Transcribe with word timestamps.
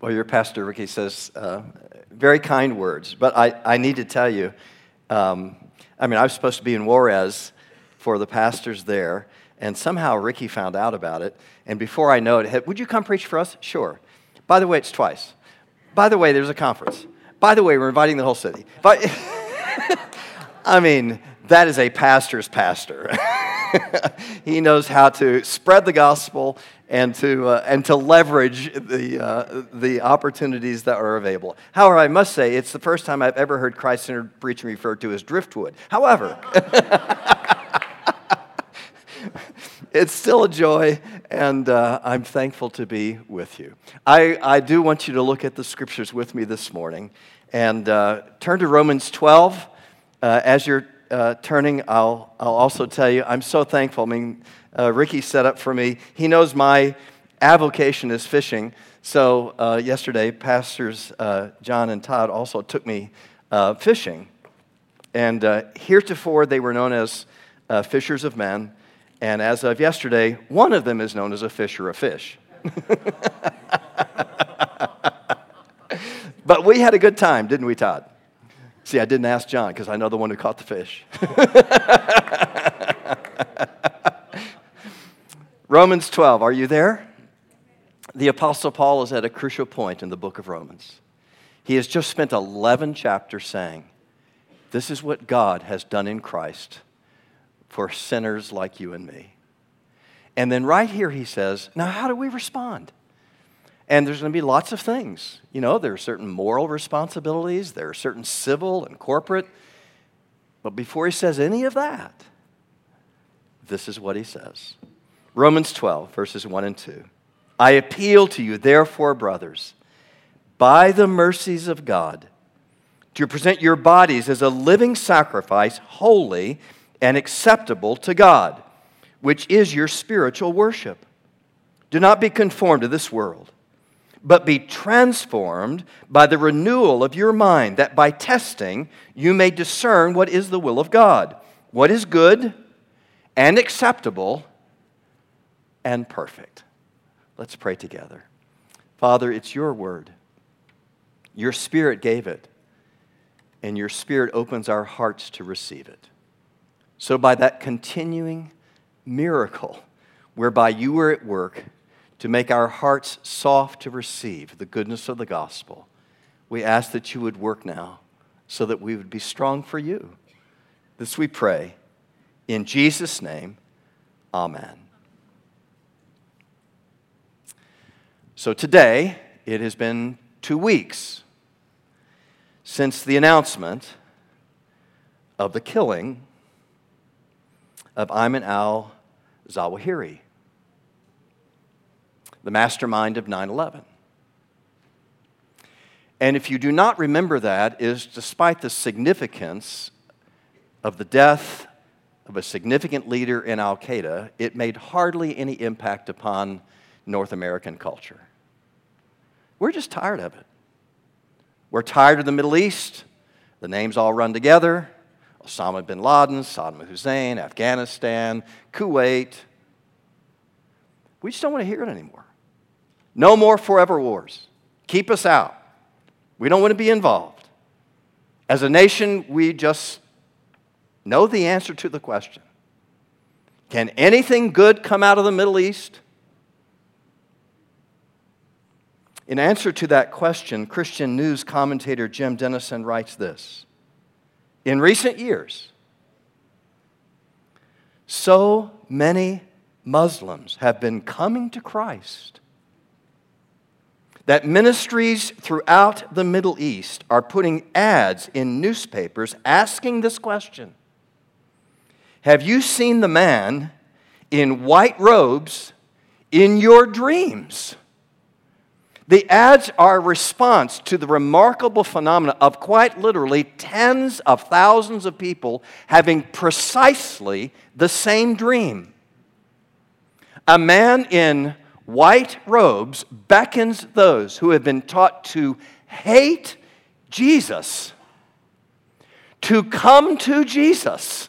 Well, 0.00 0.12
your 0.12 0.24
pastor, 0.24 0.64
Ricky, 0.64 0.86
says 0.86 1.30
uh, 1.34 1.62
very 2.10 2.38
kind 2.38 2.78
words, 2.78 3.14
but 3.14 3.36
I, 3.36 3.60
I 3.64 3.76
need 3.76 3.96
to 3.96 4.04
tell 4.04 4.30
you 4.30 4.52
um, 5.10 5.56
I 5.98 6.06
mean, 6.06 6.18
I 6.18 6.22
was 6.22 6.32
supposed 6.32 6.56
to 6.58 6.64
be 6.64 6.74
in 6.74 6.86
Juarez 6.86 7.52
for 7.98 8.16
the 8.16 8.26
pastors 8.26 8.84
there, 8.84 9.26
and 9.58 9.76
somehow 9.76 10.16
Ricky 10.16 10.48
found 10.48 10.74
out 10.74 10.94
about 10.94 11.20
it. 11.20 11.36
And 11.66 11.78
before 11.78 12.10
I 12.10 12.20
know 12.20 12.38
it, 12.38 12.66
would 12.66 12.78
you 12.78 12.86
come 12.86 13.04
preach 13.04 13.26
for 13.26 13.38
us? 13.38 13.58
Sure. 13.60 14.00
By 14.46 14.60
the 14.60 14.66
way, 14.66 14.78
it's 14.78 14.90
twice. 14.90 15.34
By 15.94 16.08
the 16.08 16.16
way, 16.16 16.32
there's 16.32 16.48
a 16.48 16.54
conference. 16.54 17.06
By 17.38 17.54
the 17.54 17.62
way, 17.62 17.76
we're 17.76 17.90
inviting 17.90 18.16
the 18.16 18.24
whole 18.24 18.34
city. 18.34 18.64
But 18.80 19.04
I 20.64 20.80
mean, 20.80 21.20
that 21.48 21.68
is 21.68 21.78
a 21.78 21.90
pastor's 21.90 22.48
pastor. 22.48 23.10
he 24.44 24.60
knows 24.60 24.88
how 24.88 25.10
to 25.10 25.44
spread 25.44 25.84
the 25.84 25.92
gospel 25.92 26.58
and 26.88 27.14
to, 27.16 27.46
uh, 27.46 27.64
and 27.66 27.84
to 27.84 27.94
leverage 27.94 28.72
the, 28.74 29.24
uh, 29.24 29.62
the 29.72 30.00
opportunities 30.00 30.84
that 30.84 30.96
are 30.96 31.16
available. 31.16 31.56
However, 31.72 31.98
I 31.98 32.08
must 32.08 32.32
say, 32.32 32.56
it's 32.56 32.72
the 32.72 32.78
first 32.78 33.06
time 33.06 33.22
I've 33.22 33.36
ever 33.36 33.58
heard 33.58 33.76
Christ 33.76 34.06
centered 34.06 34.40
preaching 34.40 34.68
referred 34.68 35.00
to 35.02 35.12
as 35.12 35.22
driftwood. 35.22 35.74
However, 35.88 36.38
it's 39.92 40.12
still 40.12 40.44
a 40.44 40.48
joy, 40.48 41.00
and 41.30 41.68
uh, 41.68 42.00
I'm 42.02 42.24
thankful 42.24 42.70
to 42.70 42.86
be 42.86 43.18
with 43.28 43.60
you. 43.60 43.76
I, 44.06 44.38
I 44.42 44.60
do 44.60 44.82
want 44.82 45.06
you 45.06 45.14
to 45.14 45.22
look 45.22 45.44
at 45.44 45.54
the 45.54 45.64
scriptures 45.64 46.12
with 46.12 46.34
me 46.34 46.44
this 46.44 46.72
morning 46.72 47.10
and 47.52 47.88
uh, 47.88 48.22
turn 48.40 48.58
to 48.60 48.68
Romans 48.68 49.10
12. 49.10 49.66
Uh, 50.22 50.40
as 50.44 50.66
you're 50.66 50.86
uh, 51.10 51.34
turning, 51.42 51.82
I'll, 51.88 52.34
I'll 52.38 52.54
also 52.54 52.86
tell 52.86 53.10
you, 53.10 53.24
I'm 53.26 53.42
so 53.42 53.64
thankful. 53.64 54.04
I 54.04 54.06
mean, 54.06 54.44
uh, 54.78 54.92
Ricky 54.92 55.20
set 55.20 55.46
up 55.46 55.58
for 55.58 55.74
me. 55.74 55.98
He 56.14 56.28
knows 56.28 56.54
my 56.54 56.94
avocation 57.40 58.10
is 58.10 58.26
fishing. 58.26 58.72
So 59.02 59.54
uh, 59.58 59.80
yesterday, 59.82 60.30
pastors 60.30 61.12
uh, 61.18 61.50
John 61.62 61.90
and 61.90 62.04
Todd 62.04 62.30
also 62.30 62.62
took 62.62 62.86
me 62.86 63.10
uh, 63.50 63.74
fishing. 63.74 64.28
And 65.14 65.44
uh, 65.44 65.64
heretofore, 65.74 66.46
they 66.46 66.60
were 66.60 66.72
known 66.72 66.92
as 66.92 67.26
fishers 67.84 68.24
of 68.24 68.36
men. 68.36 68.72
And 69.20 69.42
as 69.42 69.64
of 69.64 69.80
yesterday, 69.80 70.38
one 70.48 70.72
of 70.72 70.84
them 70.84 71.00
is 71.00 71.14
known 71.14 71.32
as 71.32 71.42
a 71.42 71.50
fisher 71.50 71.88
of 71.88 71.96
fish. 71.96 72.38
but 76.46 76.64
we 76.64 76.80
had 76.80 76.94
a 76.94 76.98
good 76.98 77.16
time, 77.16 77.46
didn't 77.46 77.66
we, 77.66 77.74
Todd? 77.74 78.04
See, 78.84 78.98
I 78.98 79.04
didn't 79.04 79.26
ask 79.26 79.48
John 79.48 79.72
because 79.72 79.88
I 79.88 79.96
know 79.96 80.08
the 80.08 80.16
one 80.16 80.30
who 80.30 80.36
caught 80.36 80.58
the 80.58 80.64
fish. 80.64 81.04
Romans 85.68 86.10
12, 86.10 86.42
are 86.42 86.52
you 86.52 86.66
there? 86.66 87.06
The 88.14 88.28
Apostle 88.28 88.72
Paul 88.72 89.02
is 89.02 89.12
at 89.12 89.24
a 89.24 89.28
crucial 89.28 89.66
point 89.66 90.02
in 90.02 90.08
the 90.08 90.16
book 90.16 90.38
of 90.38 90.48
Romans. 90.48 91.00
He 91.62 91.76
has 91.76 91.86
just 91.86 92.10
spent 92.10 92.32
11 92.32 92.94
chapters 92.94 93.46
saying, 93.46 93.84
This 94.72 94.90
is 94.90 95.02
what 95.02 95.28
God 95.28 95.62
has 95.62 95.84
done 95.84 96.08
in 96.08 96.20
Christ 96.20 96.80
for 97.68 97.88
sinners 97.88 98.50
like 98.50 98.80
you 98.80 98.92
and 98.92 99.06
me. 99.06 99.34
And 100.36 100.50
then 100.50 100.66
right 100.66 100.90
here 100.90 101.10
he 101.10 101.24
says, 101.24 101.70
Now, 101.74 101.86
how 101.86 102.08
do 102.08 102.16
we 102.16 102.28
respond? 102.28 102.92
And 103.90 104.06
there's 104.06 104.20
going 104.20 104.32
to 104.32 104.36
be 104.36 104.40
lots 104.40 104.70
of 104.70 104.80
things. 104.80 105.40
You 105.52 105.60
know, 105.60 105.76
there 105.78 105.92
are 105.92 105.98
certain 105.98 106.28
moral 106.28 106.68
responsibilities, 106.68 107.72
there 107.72 107.88
are 107.88 107.94
certain 107.94 108.22
civil 108.22 108.86
and 108.86 108.96
corporate. 108.98 109.48
But 110.62 110.76
before 110.76 111.06
he 111.06 111.12
says 111.12 111.40
any 111.40 111.64
of 111.64 111.74
that, 111.74 112.24
this 113.66 113.88
is 113.88 113.98
what 113.98 114.16
he 114.16 114.22
says 114.22 114.74
Romans 115.34 115.72
12, 115.72 116.14
verses 116.14 116.46
1 116.46 116.64
and 116.64 116.76
2. 116.76 117.04
I 117.58 117.72
appeal 117.72 118.26
to 118.28 118.42
you, 118.42 118.56
therefore, 118.58 119.12
brothers, 119.12 119.74
by 120.56 120.92
the 120.92 121.08
mercies 121.08 121.66
of 121.66 121.84
God, 121.84 122.28
to 123.14 123.26
present 123.26 123.60
your 123.60 123.76
bodies 123.76 124.28
as 124.28 124.40
a 124.40 124.48
living 124.48 124.94
sacrifice, 124.94 125.78
holy 125.78 126.60
and 127.00 127.16
acceptable 127.16 127.96
to 127.96 128.14
God, 128.14 128.62
which 129.20 129.46
is 129.48 129.74
your 129.74 129.88
spiritual 129.88 130.52
worship. 130.52 131.04
Do 131.90 131.98
not 131.98 132.20
be 132.20 132.30
conformed 132.30 132.82
to 132.82 132.88
this 132.88 133.10
world, 133.10 133.50
but 134.22 134.44
be 134.44 134.58
transformed 134.58 135.84
by 136.08 136.26
the 136.26 136.38
renewal 136.38 137.02
of 137.02 137.14
your 137.14 137.32
mind, 137.32 137.76
that 137.76 137.94
by 137.94 138.10
testing 138.10 138.88
you 139.14 139.32
may 139.32 139.50
discern 139.50 140.12
what 140.12 140.28
is 140.28 140.50
the 140.50 140.60
will 140.60 140.78
of 140.78 140.90
God, 140.90 141.36
what 141.70 141.90
is 141.90 142.04
good 142.04 142.52
and 143.36 143.58
acceptable 143.58 144.44
and 145.84 146.08
perfect. 146.08 146.64
Let's 147.38 147.56
pray 147.56 147.76
together. 147.76 148.24
Father, 148.98 149.32
it's 149.32 149.54
your 149.54 149.72
word. 149.72 150.12
Your 151.34 151.52
spirit 151.52 152.02
gave 152.02 152.26
it, 152.26 152.48
and 153.62 153.78
your 153.78 153.88
spirit 153.88 154.30
opens 154.34 154.68
our 154.68 154.84
hearts 154.84 155.30
to 155.30 155.44
receive 155.44 155.88
it. 155.88 156.08
So, 156.98 157.16
by 157.16 157.34
that 157.36 157.60
continuing 157.60 158.52
miracle 159.06 159.82
whereby 160.34 160.68
you 160.68 160.92
were 160.92 161.10
at 161.10 161.24
work 161.24 161.64
to 162.20 162.28
make 162.28 162.50
our 162.50 162.68
hearts 162.68 163.18
soft 163.22 163.82
to 163.82 163.90
receive 163.90 164.58
the 164.58 164.66
goodness 164.66 165.08
of 165.08 165.18
the 165.18 165.26
gospel, 165.26 165.88
we 166.48 166.62
ask 166.62 166.92
that 166.92 167.14
you 167.14 167.20
would 167.20 167.38
work 167.38 167.64
now 167.64 168.00
so 168.46 168.66
that 168.66 168.80
we 168.80 168.94
would 168.94 169.10
be 169.10 169.18
strong 169.18 169.62
for 169.62 169.78
you. 169.78 170.16
This 170.98 171.16
we 171.16 171.26
pray. 171.26 171.74
In 172.46 172.64
Jesus' 172.64 173.22
name, 173.22 173.56
amen. 174.34 174.78
So 178.34 178.52
today, 178.52 179.18
it 179.46 179.60
has 179.60 179.74
been 179.74 180.18
two 180.42 180.58
weeks 180.58 181.22
since 182.64 183.02
the 183.02 183.16
announcement 183.16 183.94
of 185.38 185.52
the 185.52 185.60
killing 185.60 186.22
of 187.96 188.08
Ayman 188.08 188.42
al 188.42 188.92
Zawahiri, 189.48 190.18
the 192.44 192.50
mastermind 192.50 193.16
of 193.16 193.28
9 193.28 193.50
11. 193.50 193.82
And 196.20 196.36
if 196.36 196.50
you 196.50 196.58
do 196.58 196.70
not 196.70 196.98
remember 196.98 197.40
that, 197.40 197.80
is 197.80 198.06
despite 198.06 198.60
the 198.60 198.70
significance 198.70 199.90
of 200.84 200.98
the 200.98 201.04
death 201.04 201.66
of 202.26 202.36
a 202.36 202.42
significant 202.42 203.08
leader 203.08 203.40
in 203.40 203.58
Al 203.58 203.76
Qaeda, 203.76 204.30
it 204.38 204.54
made 204.54 204.76
hardly 204.76 205.36
any 205.36 205.54
impact 205.54 206.08
upon 206.08 206.60
North 207.06 207.32
American 207.32 207.76
culture. 207.76 208.20
We're 209.58 209.72
just 209.72 209.90
tired 209.90 210.20
of 210.20 210.34
it. 210.34 210.46
We're 211.70 211.82
tired 211.82 212.18
of 212.18 212.26
the 212.26 212.32
Middle 212.32 212.56
East. 212.56 213.04
The 213.60 213.68
names 213.68 213.96
all 213.96 214.12
run 214.12 214.32
together 214.32 214.88
Osama 215.44 215.86
bin 215.86 216.00
Laden, 216.00 216.40
Saddam 216.40 216.86
Hussein, 216.86 217.38
Afghanistan, 217.38 218.42
Kuwait. 218.72 219.34
We 221.22 221.30
just 221.30 221.42
don't 221.42 221.52
want 221.52 221.62
to 221.62 221.66
hear 221.66 221.82
it 221.82 221.88
anymore. 221.88 222.24
No 223.14 223.36
more 223.36 223.58
forever 223.58 224.00
wars. 224.00 224.46
Keep 224.86 225.10
us 225.10 225.26
out. 225.26 225.56
We 226.38 226.48
don't 226.48 226.60
want 226.60 226.72
to 226.72 226.76
be 226.76 226.90
involved. 226.90 227.48
As 228.48 228.62
a 228.62 228.68
nation, 228.68 229.24
we 229.28 229.52
just 229.52 230.00
know 231.04 231.26
the 231.26 231.46
answer 231.46 231.74
to 231.74 231.88
the 231.88 232.00
question 232.00 232.42
Can 233.68 233.90
anything 233.90 234.52
good 234.52 234.82
come 234.82 235.02
out 235.02 235.18
of 235.18 235.24
the 235.24 235.32
Middle 235.32 235.58
East? 235.58 236.00
In 239.28 239.38
answer 239.38 239.70
to 239.70 239.86
that 239.86 240.10
question, 240.10 240.66
Christian 240.66 241.14
news 241.14 241.44
commentator 241.44 242.08
Jim 242.08 242.34
Denison 242.34 242.84
writes 242.84 243.14
this 243.14 243.64
In 244.64 244.80
recent 244.80 245.20
years, 245.20 245.70
so 248.08 248.72
many 248.88 249.42
Muslims 249.84 250.56
have 250.60 250.80
been 250.80 251.00
coming 251.00 251.48
to 251.50 251.60
Christ 251.60 252.39
that 254.30 254.46
ministries 254.46 255.30
throughout 255.30 256.14
the 256.14 256.22
Middle 256.22 256.54
East 256.60 257.02
are 257.10 257.20
putting 257.20 257.68
ads 257.74 258.30
in 258.32 258.60
newspapers 258.60 259.34
asking 259.44 260.02
this 260.02 260.20
question 260.20 260.72
Have 262.20 262.40
you 262.40 262.62
seen 262.62 263.00
the 263.00 263.08
man 263.08 263.72
in 264.30 264.62
white 264.62 264.94
robes 265.00 265.72
in 266.30 266.58
your 266.58 266.86
dreams? 266.86 267.74
The 269.08 269.28
ads 269.28 269.72
are 269.76 269.96
a 269.96 269.98
response 269.98 270.78
to 270.84 270.96
the 270.96 271.08
remarkable 271.08 271.82
phenomena 271.82 272.36
of 272.40 272.60
quite 272.60 273.00
literally 273.00 273.42
tens 273.42 274.20
of 274.20 274.42
thousands 274.42 275.06
of 275.06 275.18
people 275.18 275.64
having 275.88 276.22
precisely 276.22 277.52
the 277.74 277.88
same 277.88 278.36
dream. 278.36 278.94
A 280.46 280.56
man 280.56 281.06
in 281.06 281.56
white 281.86 282.38
robes 282.46 283.04
beckons 283.04 283.86
those 283.94 284.38
who 284.38 284.50
have 284.50 284.64
been 284.64 284.82
taught 284.82 285.24
to 285.24 285.56
hate 285.86 286.56
Jesus 287.10 287.92
to 289.42 289.64
come 289.64 290.16
to 290.18 290.44
Jesus 290.44 291.28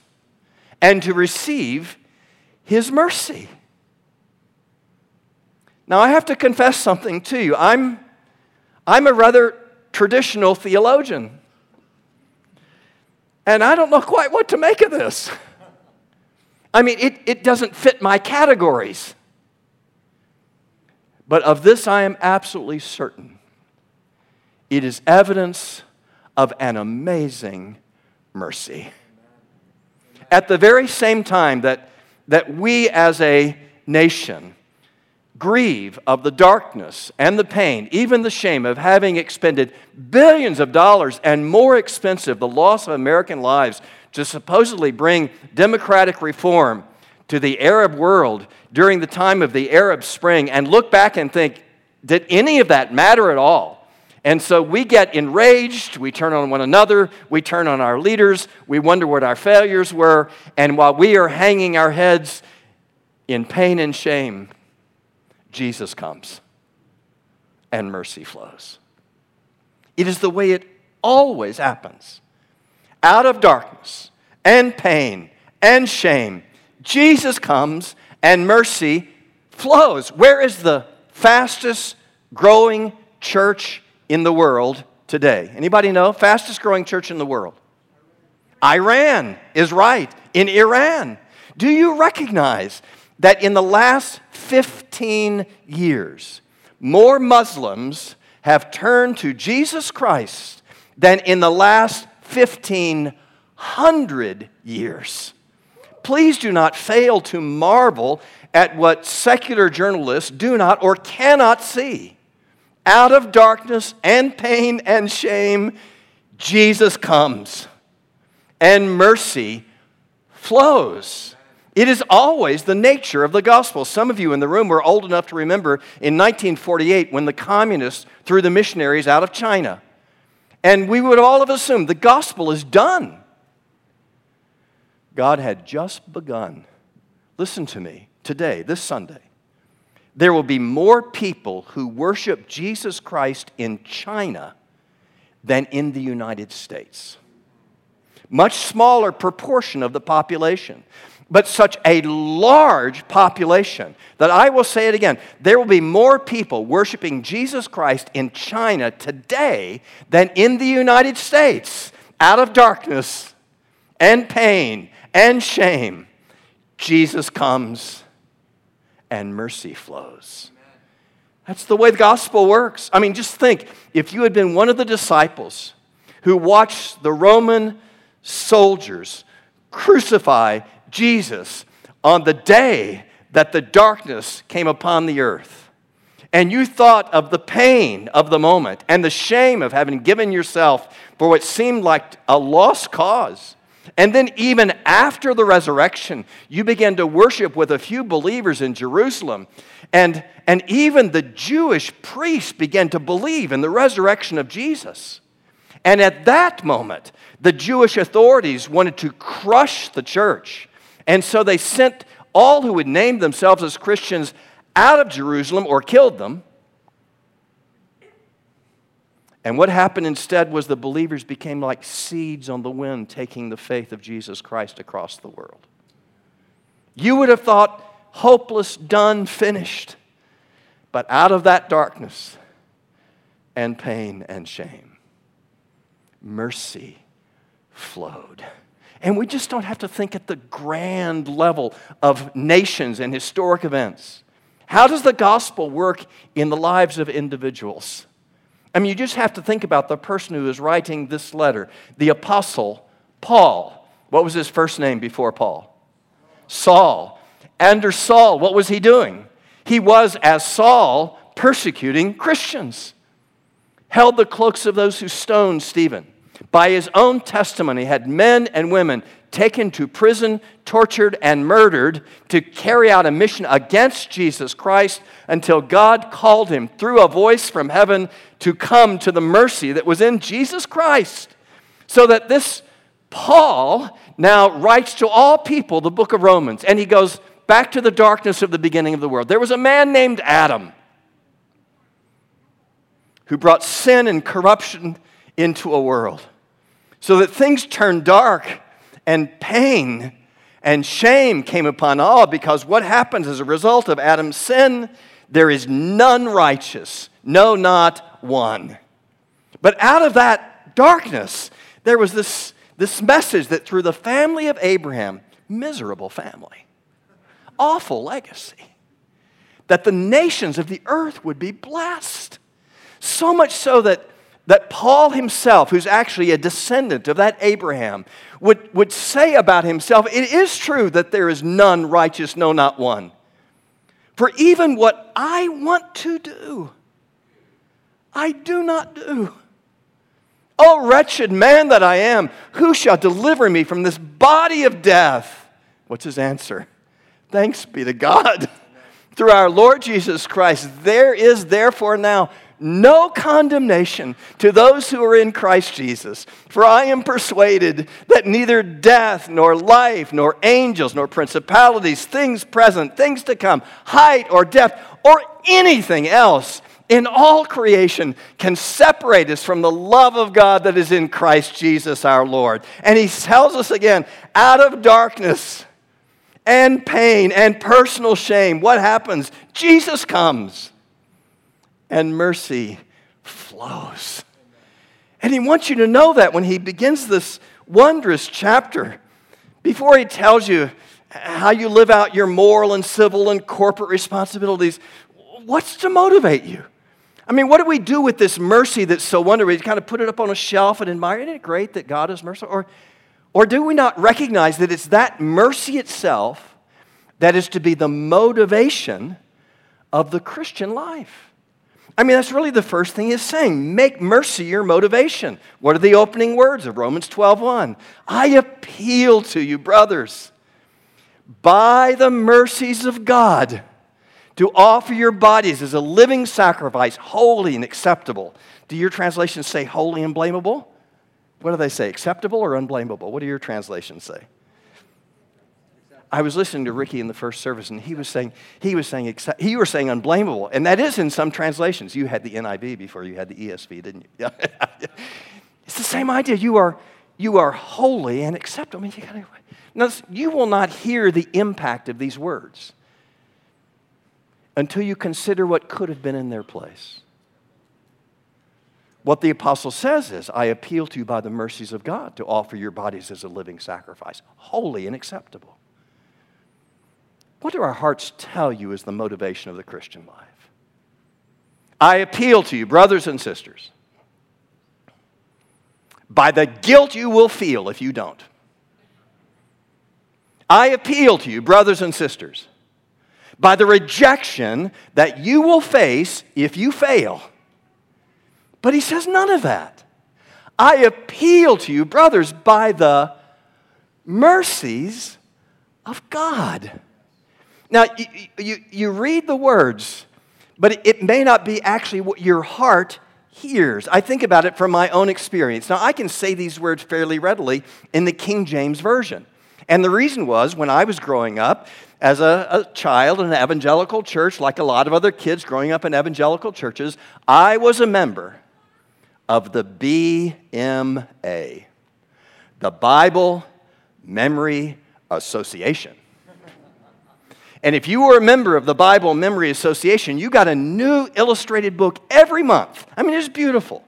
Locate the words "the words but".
499.27-500.85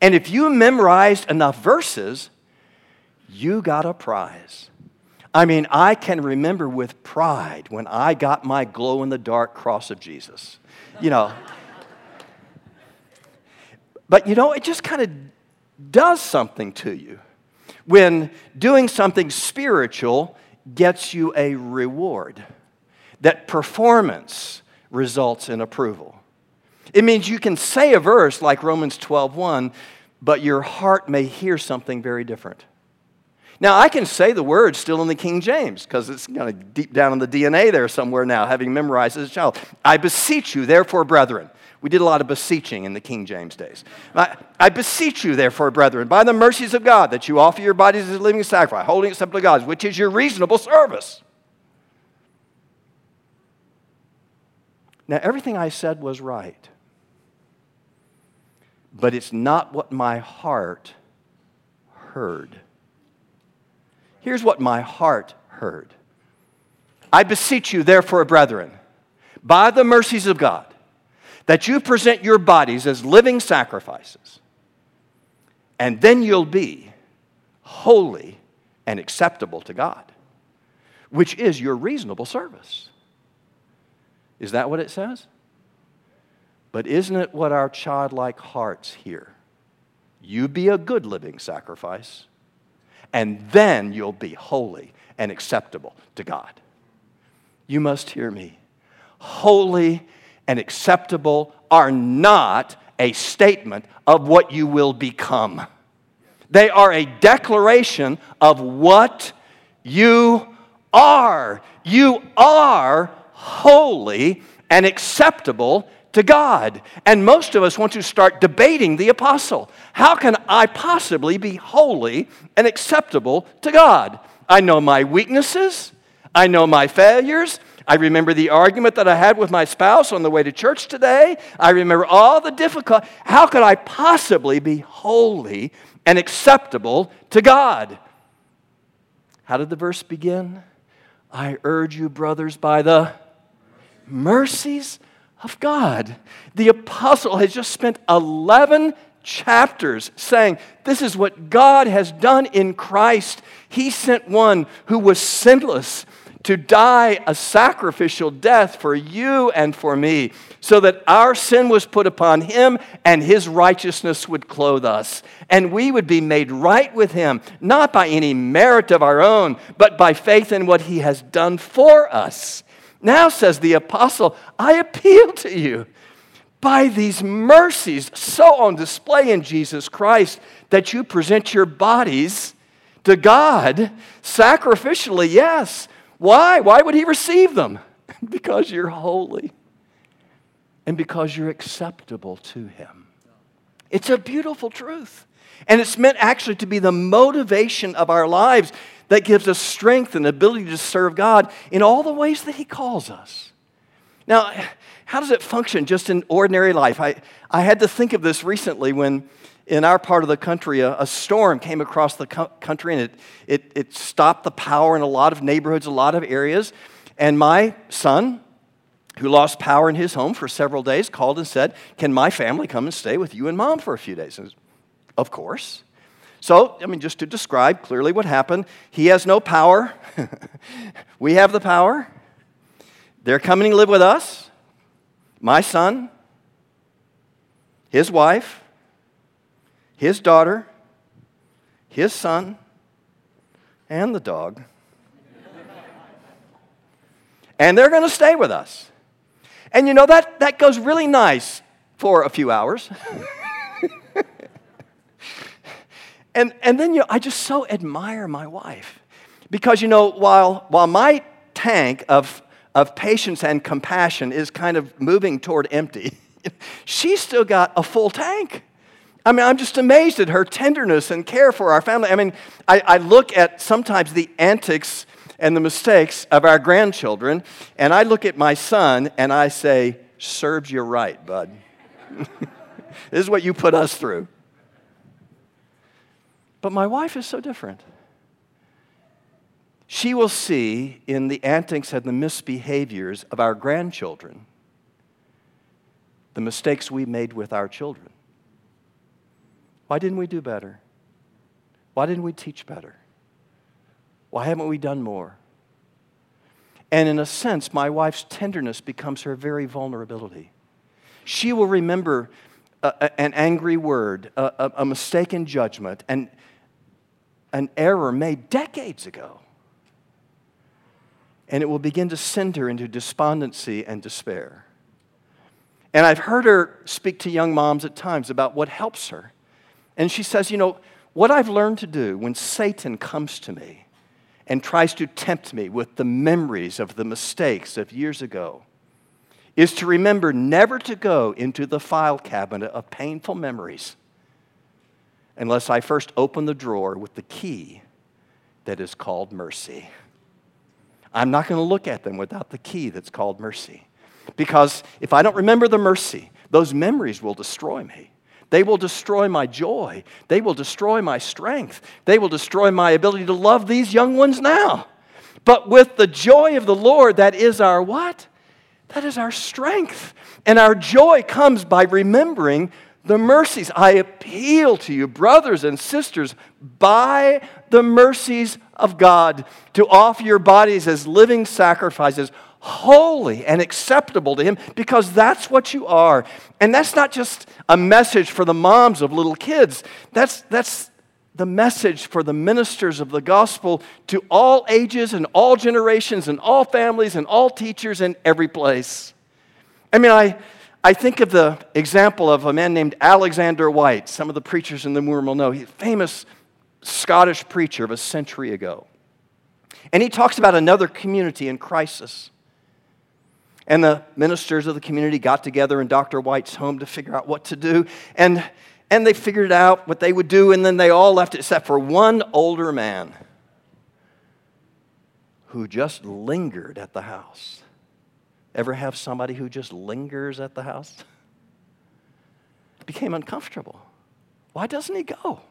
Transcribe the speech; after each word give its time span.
And 0.00 0.14
if 0.14 0.30
you 0.30 0.48
memorized 0.50 1.28
enough 1.30 1.62
verses, 1.62 2.30
you 3.28 3.62
got 3.62 3.84
a 3.84 3.94
prize. 3.94 4.70
I 5.34 5.44
mean, 5.44 5.66
I 5.70 5.94
can 5.94 6.20
remember 6.20 6.68
with 6.68 7.02
pride 7.02 7.66
when 7.68 7.86
I 7.88 8.14
got 8.14 8.44
my 8.44 8.64
glow 8.64 9.02
in 9.02 9.08
the 9.08 9.18
dark 9.18 9.54
cross 9.54 9.90
of 9.90 10.00
Jesus. 10.00 10.58
You 11.00 11.10
know. 11.10 11.32
but 14.08 14.26
you 14.26 14.34
know, 14.34 14.52
it 14.52 14.62
just 14.62 14.82
kind 14.82 15.02
of 15.02 15.10
does 15.90 16.20
something 16.20 16.72
to 16.72 16.92
you 16.92 17.18
when 17.84 18.30
doing 18.56 18.88
something 18.88 19.30
spiritual 19.30 20.36
gets 20.74 21.14
you 21.14 21.32
a 21.36 21.54
reward, 21.54 22.42
that 23.20 23.46
performance 23.46 24.62
results 24.90 25.48
in 25.48 25.60
approval. 25.60 26.14
It 26.92 27.04
means 27.04 27.28
you 27.28 27.38
can 27.38 27.56
say 27.56 27.94
a 27.94 28.00
verse 28.00 28.40
like 28.40 28.62
Romans 28.62 28.96
12:1, 28.98 29.72
but 30.22 30.40
your 30.42 30.62
heart 30.62 31.08
may 31.08 31.24
hear 31.24 31.58
something 31.58 32.02
very 32.02 32.24
different. 32.24 32.64
Now, 33.58 33.78
I 33.78 33.88
can 33.88 34.04
say 34.04 34.32
the 34.32 34.42
word 34.42 34.76
still 34.76 35.00
in 35.00 35.08
the 35.08 35.14
King 35.14 35.40
James 35.40 35.84
because 35.84 36.10
it's 36.10 36.26
kind 36.26 36.48
of 36.48 36.74
deep 36.74 36.92
down 36.92 37.12
in 37.12 37.18
the 37.18 37.28
DNA 37.28 37.72
there 37.72 37.88
somewhere 37.88 38.26
now, 38.26 38.46
having 38.46 38.72
memorized 38.72 39.16
as 39.16 39.30
a 39.30 39.32
child. 39.32 39.58
I 39.84 39.96
beseech 39.96 40.54
you, 40.54 40.66
therefore, 40.66 41.04
brethren. 41.04 41.50
We 41.80 41.88
did 41.88 42.00
a 42.00 42.04
lot 42.04 42.20
of 42.20 42.26
beseeching 42.26 42.84
in 42.84 42.94
the 42.94 43.00
King 43.00 43.26
James 43.26 43.56
days. 43.56 43.84
I, 44.14 44.36
I, 44.58 44.68
beseech 44.70 45.24
you, 45.24 45.36
therefore, 45.36 45.70
brethren, 45.70 46.08
by 46.08 46.24
the 46.24 46.32
mercies 46.32 46.74
of 46.74 46.84
God, 46.84 47.10
that 47.12 47.28
you 47.28 47.38
offer 47.38 47.62
your 47.62 47.74
bodies 47.74 48.08
as 48.08 48.16
a 48.16 48.18
living 48.18 48.42
sacrifice, 48.42 48.86
holding 48.86 49.10
acceptable 49.10 49.38
to 49.38 49.42
God, 49.42 49.66
which 49.66 49.84
is 49.84 49.96
your 49.96 50.10
reasonable 50.10 50.58
service. 50.58 51.22
Now, 55.08 55.20
everything 55.22 55.56
I 55.56 55.68
said 55.68 56.00
was 56.00 56.20
right, 56.20 56.68
but 58.92 59.14
it's 59.14 59.32
not 59.32 59.72
what 59.72 59.92
my 59.92 60.18
heart 60.18 60.94
heard. 61.92 62.60
Here's 64.20 64.42
what 64.42 64.60
my 64.60 64.80
heart 64.80 65.34
heard 65.48 65.94
I 67.12 67.22
beseech 67.22 67.72
you, 67.72 67.82
therefore, 67.82 68.24
brethren, 68.24 68.72
by 69.42 69.70
the 69.70 69.84
mercies 69.84 70.26
of 70.26 70.38
God, 70.38 70.66
that 71.46 71.68
you 71.68 71.78
present 71.78 72.24
your 72.24 72.38
bodies 72.38 72.86
as 72.86 73.04
living 73.04 73.38
sacrifices, 73.38 74.40
And 75.78 76.00
then 76.00 76.22
you'll 76.22 76.44
be 76.44 76.92
holy 77.62 78.38
and 78.86 78.98
acceptable 78.98 79.60
to 79.62 79.74
God, 79.74 80.12
which 81.10 81.36
is 81.36 81.60
your 81.60 81.76
reasonable 81.76 82.24
service. 82.24 82.88
Is 84.38 84.52
that 84.52 84.68
what 84.70 84.80
it 84.80 84.90
says? 84.90 85.26
But 86.72 86.86
isn't 86.86 87.16
it 87.16 87.34
what 87.34 87.52
our 87.52 87.68
childlike 87.68 88.38
hearts 88.38 88.94
hear? 88.94 89.32
You 90.20 90.48
be 90.48 90.68
a 90.68 90.76
good 90.76 91.06
living 91.06 91.38
sacrifice, 91.38 92.26
and 93.12 93.48
then 93.50 93.92
you'll 93.92 94.12
be 94.12 94.34
holy 94.34 94.92
and 95.16 95.30
acceptable 95.30 95.94
to 96.16 96.24
God. 96.24 96.60
You 97.66 97.80
must 97.80 98.10
hear 98.10 98.30
me. 98.30 98.58
Holy 99.18 100.06
and 100.46 100.58
acceptable 100.58 101.54
are 101.70 101.90
not 101.90 102.76
a 102.98 103.12
statement 103.12 103.84
of 104.06 104.28
what 104.28 104.52
you 104.52 104.66
will 104.66 104.92
become. 104.92 105.66
They 106.50 106.70
are 106.70 106.92
a 106.92 107.06
declaration 107.06 108.18
of 108.40 108.60
what 108.60 109.32
you 109.82 110.46
are. 110.92 111.62
You 111.84 112.22
are 112.36 113.10
holy 113.36 114.42
and 114.70 114.86
acceptable 114.86 115.86
to 116.12 116.22
God. 116.22 116.80
And 117.04 117.26
most 117.26 117.54
of 117.54 117.62
us 117.62 117.76
want 117.76 117.92
to 117.92 118.02
start 118.02 118.40
debating 118.40 118.96
the 118.96 119.10
apostle. 119.10 119.70
How 119.92 120.16
can 120.16 120.36
I 120.48 120.64
possibly 120.64 121.36
be 121.36 121.56
holy 121.56 122.28
and 122.56 122.66
acceptable 122.66 123.46
to 123.60 123.70
God? 123.70 124.18
I 124.48 124.62
know 124.62 124.80
my 124.80 125.04
weaknesses, 125.04 125.92
I 126.34 126.46
know 126.46 126.66
my 126.66 126.86
failures. 126.86 127.60
I 127.88 127.96
remember 127.96 128.34
the 128.34 128.50
argument 128.50 128.96
that 128.96 129.06
I 129.06 129.14
had 129.14 129.38
with 129.38 129.50
my 129.50 129.64
spouse 129.64 130.10
on 130.10 130.22
the 130.22 130.30
way 130.30 130.42
to 130.42 130.50
church 130.50 130.88
today. 130.88 131.36
I 131.60 131.70
remember 131.70 132.04
all 132.04 132.40
the 132.40 132.50
difficult. 132.50 133.04
How 133.24 133.46
could 133.46 133.62
I 133.62 133.76
possibly 133.76 134.58
be 134.58 134.78
holy 134.78 135.72
and 136.04 136.18
acceptable 136.18 137.12
to 137.30 137.40
God? 137.40 137.96
How 139.44 139.56
did 139.58 139.70
the 139.70 139.76
verse 139.76 140.02
begin? 140.02 140.64
I 141.30 141.58
urge 141.62 141.96
you, 141.96 142.08
brothers, 142.08 142.56
by 142.56 142.82
the 142.82 143.12
mercies 144.06 144.98
of 145.42 145.58
God. 145.60 146.16
The 146.54 146.68
apostle 146.68 147.36
has 147.36 147.52
just 147.52 147.70
spent 147.70 147.98
11 148.08 148.94
chapters 149.22 150.10
saying, 150.16 150.58
This 150.84 151.02
is 151.02 151.16
what 151.16 151.50
God 151.50 151.86
has 151.86 152.12
done 152.12 152.46
in 152.46 152.74
Christ. 152.74 153.42
He 153.68 153.90
sent 153.90 154.28
one 154.28 154.66
who 154.86 154.98
was 154.98 155.18
sinless 155.18 156.06
to 156.46 156.56
die 156.56 157.18
a 157.26 157.34
sacrificial 157.34 158.30
death 158.30 158.76
for 158.76 158.94
you 158.94 159.50
and 159.50 159.74
for 159.74 159.96
me, 159.96 160.30
so 160.60 160.78
that 160.78 161.02
our 161.08 161.34
sin 161.34 161.68
was 161.68 161.84
put 161.84 162.06
upon 162.06 162.40
him 162.40 162.78
and 163.04 163.20
his 163.20 163.48
righteousness 163.48 164.28
would 164.28 164.46
clothe 164.46 164.84
us. 164.84 165.24
And 165.50 165.72
we 165.72 165.90
would 165.90 166.06
be 166.06 166.20
made 166.20 166.52
right 166.52 166.94
with 166.94 167.10
him, 167.10 167.40
not 167.60 167.92
by 167.92 168.06
any 168.06 168.32
merit 168.32 168.92
of 168.92 169.02
our 169.02 169.20
own, 169.20 169.56
but 169.76 169.98
by 169.98 170.14
faith 170.14 170.52
in 170.52 170.66
what 170.66 170.82
he 170.82 171.00
has 171.00 171.20
done 171.20 171.58
for 171.58 172.14
us. 172.14 172.62
Now, 173.00 173.28
says 173.28 173.58
the 173.58 173.74
apostle, 173.74 174.36
I 174.58 174.74
appeal 174.74 175.32
to 175.34 175.58
you 175.58 175.86
by 176.60 176.88
these 176.88 177.22
mercies 177.22 178.10
so 178.14 178.62
on 178.62 178.74
display 178.74 179.30
in 179.30 179.42
Jesus 179.42 179.88
Christ 179.88 180.40
that 180.70 180.92
you 180.92 181.04
present 181.04 181.54
your 181.54 181.66
bodies 181.66 182.54
to 183.04 183.16
God 183.16 183.92
sacrificially, 184.22 185.30
yes. 185.30 185.88
Why? 186.18 186.60
Why 186.60 186.82
would 186.82 186.94
He 186.94 187.04
receive 187.04 187.54
them? 187.54 187.78
because 188.28 188.70
you're 188.70 188.88
holy 188.88 189.52
and 190.86 190.96
because 190.96 191.36
you're 191.36 191.50
acceptable 191.50 192.36
to 192.38 192.66
Him. 192.66 193.06
It's 193.90 194.10
a 194.10 194.18
beautiful 194.18 194.70
truth. 194.70 195.25
And 195.68 195.80
it's 195.80 195.98
meant 195.98 196.16
actually 196.20 196.56
to 196.56 196.66
be 196.66 196.78
the 196.78 196.92
motivation 196.92 197.94
of 197.94 198.10
our 198.10 198.28
lives 198.28 198.72
that 199.08 199.24
gives 199.24 199.48
us 199.48 199.58
strength 199.58 200.14
and 200.14 200.26
ability 200.26 200.66
to 200.66 200.78
serve 200.78 201.14
God 201.14 201.52
in 201.70 201.82
all 201.82 202.02
the 202.02 202.12
ways 202.12 202.42
that 202.44 202.56
He 202.56 202.64
calls 202.64 203.10
us. 203.10 203.52
Now, 204.26 204.52
how 205.04 205.20
does 205.20 205.30
it 205.30 205.42
function 205.42 205.86
just 205.86 206.10
in 206.10 206.24
ordinary 206.28 206.72
life? 206.72 207.00
I, 207.00 207.16
I 207.50 207.62
had 207.62 207.78
to 207.80 207.88
think 207.88 208.12
of 208.12 208.22
this 208.22 208.42
recently 208.42 208.92
when 208.92 209.28
in 209.66 209.84
our 209.84 209.98
part 209.98 210.22
of 210.22 210.28
the 210.28 210.36
country, 210.36 210.80
a, 210.80 210.98
a 210.98 211.06
storm 211.06 211.58
came 211.58 211.80
across 211.80 212.16
the 212.16 212.26
co- 212.26 212.50
country 212.60 212.94
and 212.94 213.02
it, 213.02 213.14
it, 213.46 213.72
it 213.74 213.94
stopped 213.94 214.44
the 214.44 214.50
power 214.50 214.96
in 214.96 215.02
a 215.02 215.06
lot 215.06 215.32
of 215.32 215.42
neighborhoods, 215.42 215.86
a 215.86 215.90
lot 215.90 216.14
of 216.14 216.22
areas. 216.22 216.72
And 217.18 217.38
my 217.38 217.74
son, 217.88 218.40
who 219.18 219.28
lost 219.28 219.58
power 219.58 219.88
in 219.88 219.96
his 219.96 220.14
home 220.14 220.34
for 220.34 220.46
several 220.46 220.82
days, 220.82 221.08
called 221.08 221.38
and 221.38 221.46
said, 221.46 221.74
Can 221.96 222.12
my 222.12 222.30
family 222.30 222.66
come 222.66 222.84
and 222.84 222.94
stay 222.94 223.16
with 223.16 223.34
you 223.34 223.48
and 223.48 223.56
mom 223.56 223.78
for 223.78 223.94
a 223.94 223.98
few 223.98 224.14
days? 224.14 224.38
And 224.38 224.54
of 225.16 225.30
course. 225.30 225.82
So, 226.40 226.76
I 226.80 226.86
mean, 226.86 227.00
just 227.00 227.18
to 227.18 227.26
describe 227.26 227.82
clearly 227.82 228.12
what 228.12 228.24
happened, 228.24 228.66
he 228.90 229.06
has 229.06 229.26
no 229.26 229.40
power. 229.40 229.94
we 231.18 231.34
have 231.34 231.52
the 231.52 231.60
power. 231.60 232.06
They're 233.22 233.40
coming 233.40 233.72
to 233.72 233.76
live 233.76 233.88
with 233.88 234.02
us. 234.02 234.50
My 235.40 235.60
son, 235.60 236.10
his 237.88 238.10
wife, 238.10 238.62
his 239.96 240.20
daughter, 240.20 240.66
his 241.88 242.12
son, 242.12 242.58
and 243.90 244.14
the 244.14 244.20
dog. 244.20 244.62
and 247.58 247.76
they're 247.76 247.90
going 247.90 248.02
to 248.02 248.08
stay 248.08 248.36
with 248.36 248.50
us. 248.50 248.90
And 249.72 249.88
you 249.88 249.94
know, 249.94 250.06
that, 250.06 250.40
that 250.40 250.58
goes 250.58 250.78
really 250.78 251.06
nice 251.06 251.62
for 251.96 252.22
a 252.22 252.28
few 252.28 252.50
hours. 252.50 252.88
and, 256.36 256.54
and 256.62 256.78
then 256.78 256.92
you 256.92 257.00
know, 257.00 257.06
I 257.08 257.18
just 257.18 257.40
so 257.40 257.66
admire 257.66 258.28
my 258.28 258.46
wife. 258.46 259.00
Because, 259.50 259.80
you 259.80 259.88
know, 259.88 260.10
while, 260.10 260.66
while 260.68 260.86
my 260.86 261.24
tank 261.54 262.04
of, 262.08 262.42
of 262.74 262.94
patience 262.94 263.42
and 263.42 263.64
compassion 263.64 264.32
is 264.32 264.50
kind 264.50 264.76
of 264.76 265.00
moving 265.00 265.40
toward 265.40 265.66
empty, 265.70 266.18
she's 266.84 267.20
still 267.20 267.44
got 267.44 267.72
a 267.74 267.82
full 267.82 268.10
tank. 268.10 268.64
I 269.24 269.32
mean, 269.32 269.46
I'm 269.46 269.56
just 269.56 269.78
amazed 269.78 270.20
at 270.20 270.28
her 270.28 270.44
tenderness 270.44 271.10
and 271.10 271.24
care 271.24 271.52
for 271.52 271.72
our 271.72 271.80
family. 271.80 272.10
I 272.10 272.16
mean, 272.16 272.32
I, 272.68 272.82
I 272.86 272.96
look 272.98 273.36
at 273.36 273.60
sometimes 273.60 274.12
the 274.12 274.28
antics 274.38 275.06
and 275.38 275.56
the 275.56 275.60
mistakes 275.60 276.26
of 276.30 276.44
our 276.44 276.58
grandchildren, 276.58 277.42
and 277.78 277.94
I 277.94 278.02
look 278.02 278.24
at 278.24 278.36
my 278.36 278.54
son 278.54 279.10
and 279.16 279.32
I 279.32 279.48
say, 279.48 279.98
Serves 280.18 280.70
you 280.70 280.80
right, 280.80 281.24
bud. 281.26 281.50
this 283.10 283.20
is 283.20 283.28
what 283.28 283.42
you 283.42 283.52
put 283.52 283.74
us 283.74 283.94
through. 283.94 284.28
But 286.60 286.72
my 286.72 286.86
wife 286.86 287.16
is 287.16 287.26
so 287.26 287.40
different. 287.40 287.82
She 289.86 290.14
will 290.14 290.28
see 290.28 291.02
in 291.06 291.28
the 291.28 291.42
antics 291.44 291.92
and 291.92 292.04
the 292.04 292.12
misbehaviors 292.12 293.24
of 293.30 293.38
our 293.38 293.54
grandchildren 293.54 294.46
the 296.34 296.40
mistakes 296.42 296.90
we 296.90 297.06
made 297.06 297.32
with 297.32 297.50
our 297.54 297.66
children. 297.66 298.10
Why 299.86 299.98
didn't 299.98 300.18
we 300.18 300.26
do 300.26 300.42
better? 300.42 300.80
Why 301.94 302.04
didn't 302.04 302.24
we 302.24 302.34
teach 302.34 302.66
better? 302.66 302.96
Why 304.28 304.44
haven't 304.44 304.68
we 304.68 304.76
done 304.76 305.02
more? 305.02 305.38
And 306.90 307.08
in 307.08 307.18
a 307.18 307.24
sense, 307.24 307.72
my 307.72 307.88
wife's 307.88 308.26
tenderness 308.28 308.82
becomes 308.82 309.22
her 309.22 309.34
very 309.34 309.64
vulnerability. 309.64 310.52
She 311.24 311.54
will 311.54 311.66
remember 311.66 312.28
a, 312.82 312.92
a, 313.00 313.20
an 313.20 313.32
angry 313.32 313.78
word, 313.78 314.30
a, 314.36 314.72
a 314.76 314.84
mistaken 314.84 315.46
judgment, 315.46 316.04
and 316.06 316.28
an 317.56 317.70
error 317.74 318.12
made 318.12 318.50
decades 318.50 319.06
ago. 319.06 319.40
And 321.48 321.62
it 321.62 321.66
will 321.66 321.78
begin 321.78 322.10
to 322.10 322.16
send 322.16 322.56
her 322.56 322.68
into 322.68 322.86
despondency 322.86 323.82
and 323.86 324.02
despair. 324.02 324.66
And 325.94 326.04
I've 326.04 326.18
heard 326.18 326.44
her 326.44 326.78
speak 326.84 327.18
to 327.20 327.30
young 327.30 327.54
moms 327.54 327.86
at 327.86 327.96
times 327.96 328.28
about 328.28 328.54
what 328.54 328.68
helps 328.68 329.08
her. 329.08 329.32
And 329.96 330.12
she 330.12 330.22
says, 330.22 330.50
You 330.50 330.58
know, 330.58 330.76
what 331.14 331.30
I've 331.30 331.48
learned 331.48 331.78
to 331.78 331.86
do 331.86 332.18
when 332.18 332.34
Satan 332.34 332.98
comes 332.98 333.40
to 333.40 333.54
me 333.54 333.86
and 334.46 334.62
tries 334.62 334.92
to 334.94 335.06
tempt 335.06 335.54
me 335.54 335.70
with 335.70 335.96
the 335.96 336.04
memories 336.04 336.78
of 336.78 336.96
the 336.96 337.04
mistakes 337.06 337.78
of 337.78 337.90
years 337.90 338.20
ago 338.20 338.64
is 339.56 339.72
to 339.76 339.86
remember 339.86 340.30
never 340.30 340.78
to 340.80 340.94
go 340.94 341.32
into 341.38 341.64
the 341.64 341.80
file 341.80 342.18
cabinet 342.18 342.70
of 342.72 342.90
painful 342.90 343.34
memories 343.34 343.96
unless 345.36 345.70
I 345.70 345.80
first 345.80 346.12
open 346.16 346.46
the 346.46 346.54
drawer 346.54 346.96
with 346.96 347.14
the 347.14 347.22
key 347.22 347.82
that 348.64 348.80
is 348.80 348.94
called 348.94 349.32
mercy. 349.32 349.88
I'm 351.12 351.30
not 351.30 351.48
going 351.48 351.58
to 351.58 351.62
look 351.62 351.88
at 351.88 352.02
them 352.02 352.16
without 352.16 352.50
the 352.50 352.58
key 352.58 352.90
that's 352.90 353.10
called 353.10 353.40
mercy. 353.40 353.86
Because 354.36 354.82
if 355.00 355.12
I 355.12 355.22
don't 355.22 355.36
remember 355.36 355.68
the 355.68 355.78
mercy, 355.78 356.30
those 356.50 356.74
memories 356.74 357.22
will 357.22 357.34
destroy 357.34 357.84
me. 357.84 358.10
They 358.50 358.62
will 358.62 358.76
destroy 358.76 359.28
my 359.28 359.46
joy. 359.46 360.04
They 360.28 360.40
will 360.40 360.54
destroy 360.54 361.02
my 361.02 361.18
strength. 361.18 361.80
They 362.04 362.18
will 362.18 362.28
destroy 362.28 362.70
my 362.70 362.92
ability 362.92 363.26
to 363.26 363.32
love 363.32 363.66
these 363.66 363.92
young 363.92 364.16
ones 364.16 364.40
now. 364.40 364.86
But 365.44 365.68
with 365.68 365.96
the 365.96 366.06
joy 366.06 366.56
of 366.56 366.66
the 366.66 366.74
Lord, 366.74 367.16
that 367.16 367.34
is 367.34 367.60
our 367.60 367.82
what? 367.82 368.26
That 368.88 369.04
is 369.04 369.18
our 369.18 369.32
strength. 369.32 370.14
And 370.44 370.58
our 370.58 370.74
joy 370.74 371.22
comes 371.26 371.64
by 371.64 371.84
remembering 371.84 372.72
the 373.06 373.18
mercies. 373.18 373.70
I 373.74 373.92
appeal 373.92 374.76
to 374.78 374.92
you, 374.92 375.06
brothers 375.06 375.64
and 375.64 375.78
sisters, 375.78 376.34
by 376.60 377.40
the 377.70 377.82
mercies 377.82 378.58
of 378.74 378.98
God, 378.98 379.44
to 379.74 379.86
offer 379.88 380.22
your 380.22 380.38
bodies 380.38 380.88
as 380.88 381.06
living 381.06 381.46
sacrifices, 381.46 382.32
holy 382.58 383.46
and 383.46 383.62
acceptable 383.62 384.34
to 384.36 384.44
Him, 384.44 384.58
because 384.74 385.12
that's 385.12 385.48
what 385.48 385.72
you 385.72 385.86
are. 385.86 386.24
And 386.60 386.74
that's 386.74 386.96
not 386.96 387.12
just 387.12 387.48
a 387.68 387.76
message 387.76 388.30
for 388.30 388.44
the 388.44 388.54
moms 388.54 389.02
of 389.02 389.12
little 389.12 389.36
kids, 389.36 389.84
that's, 390.12 390.42
that's 390.42 390.90
the 391.36 391.46
message 391.46 392.06
for 392.06 392.22
the 392.22 392.32
ministers 392.32 392.98
of 392.98 393.10
the 393.10 393.20
gospel 393.20 393.82
to 394.08 394.24
all 394.30 394.64
ages 394.68 395.12
and 395.12 395.26
all 395.32 395.54
generations 395.54 396.28
and 396.28 396.40
all 396.40 396.64
families 396.64 397.14
and 397.14 397.26
all 397.26 397.50
teachers 397.50 398.00
in 398.00 398.16
every 398.24 398.48
place. 398.48 399.12
I 399.92 399.98
mean, 399.98 400.10
I, 400.10 400.38
I 400.86 400.94
think 400.94 401.18
of 401.18 401.32
the 401.32 401.58
example 401.74 402.30
of 402.30 402.44
a 402.44 402.52
man 402.52 402.72
named 402.72 402.94
Alexander 403.00 403.68
Whyte. 403.68 404.08
Some 404.08 404.28
of 404.28 404.36
the 404.36 404.40
preachers 404.40 404.86
in 404.86 404.92
the 404.92 405.02
room 405.02 405.26
will 405.26 405.34
know. 405.34 405.50
He's 405.50 405.64
a 405.64 405.66
famous 405.66 406.24
Scottish 406.80 407.48
preacher 407.48 407.82
of 407.82 407.90
a 407.90 407.96
century 407.96 408.52
ago. 408.52 408.86
And 409.92 410.00
he 410.00 410.08
talks 410.08 410.38
about 410.38 410.54
another 410.54 410.86
community 410.86 411.48
in 411.48 411.58
crisis. 411.58 412.30
And 413.66 413.82
the 413.82 414.04
ministers 414.14 414.68
of 414.68 414.76
the 414.76 414.80
community 414.80 415.18
got 415.18 415.42
together 415.42 415.80
in 415.80 415.88
Dr. 415.88 416.20
Whyte's 416.20 416.54
home 416.54 416.78
to 416.78 416.86
figure 416.86 417.16
out 417.16 417.26
what 417.26 417.46
to 417.46 417.56
do. 417.56 417.86
And 418.14 418.48
and 418.88 419.04
they 419.04 419.12
figured 419.12 419.50
out 419.50 419.88
what 419.88 419.98
they 419.98 420.12
would 420.12 420.28
do, 420.28 420.52
and 420.52 420.64
then 420.64 420.76
they 420.76 420.90
all 420.90 421.12
left 421.12 421.34
except 421.34 421.66
for 421.66 421.80
one 421.80 422.22
older 422.32 422.70
man 422.70 423.12
who 425.46 425.66
just 425.66 426.04
lingered 426.04 426.78
at 426.78 426.92
the 426.92 427.02
house. 427.02 427.64
Ever 428.56 428.72
have 428.72 428.96
somebody 428.96 429.34
who 429.34 429.50
just 429.50 429.70
lingers 429.70 430.40
at 430.40 430.54
the 430.54 430.62
house? 430.62 430.96
Became 432.86 433.12
uncomfortable. 433.12 433.78
Why 434.54 434.66
doesn't 434.66 434.96
he 434.96 435.02
go? 435.02 435.42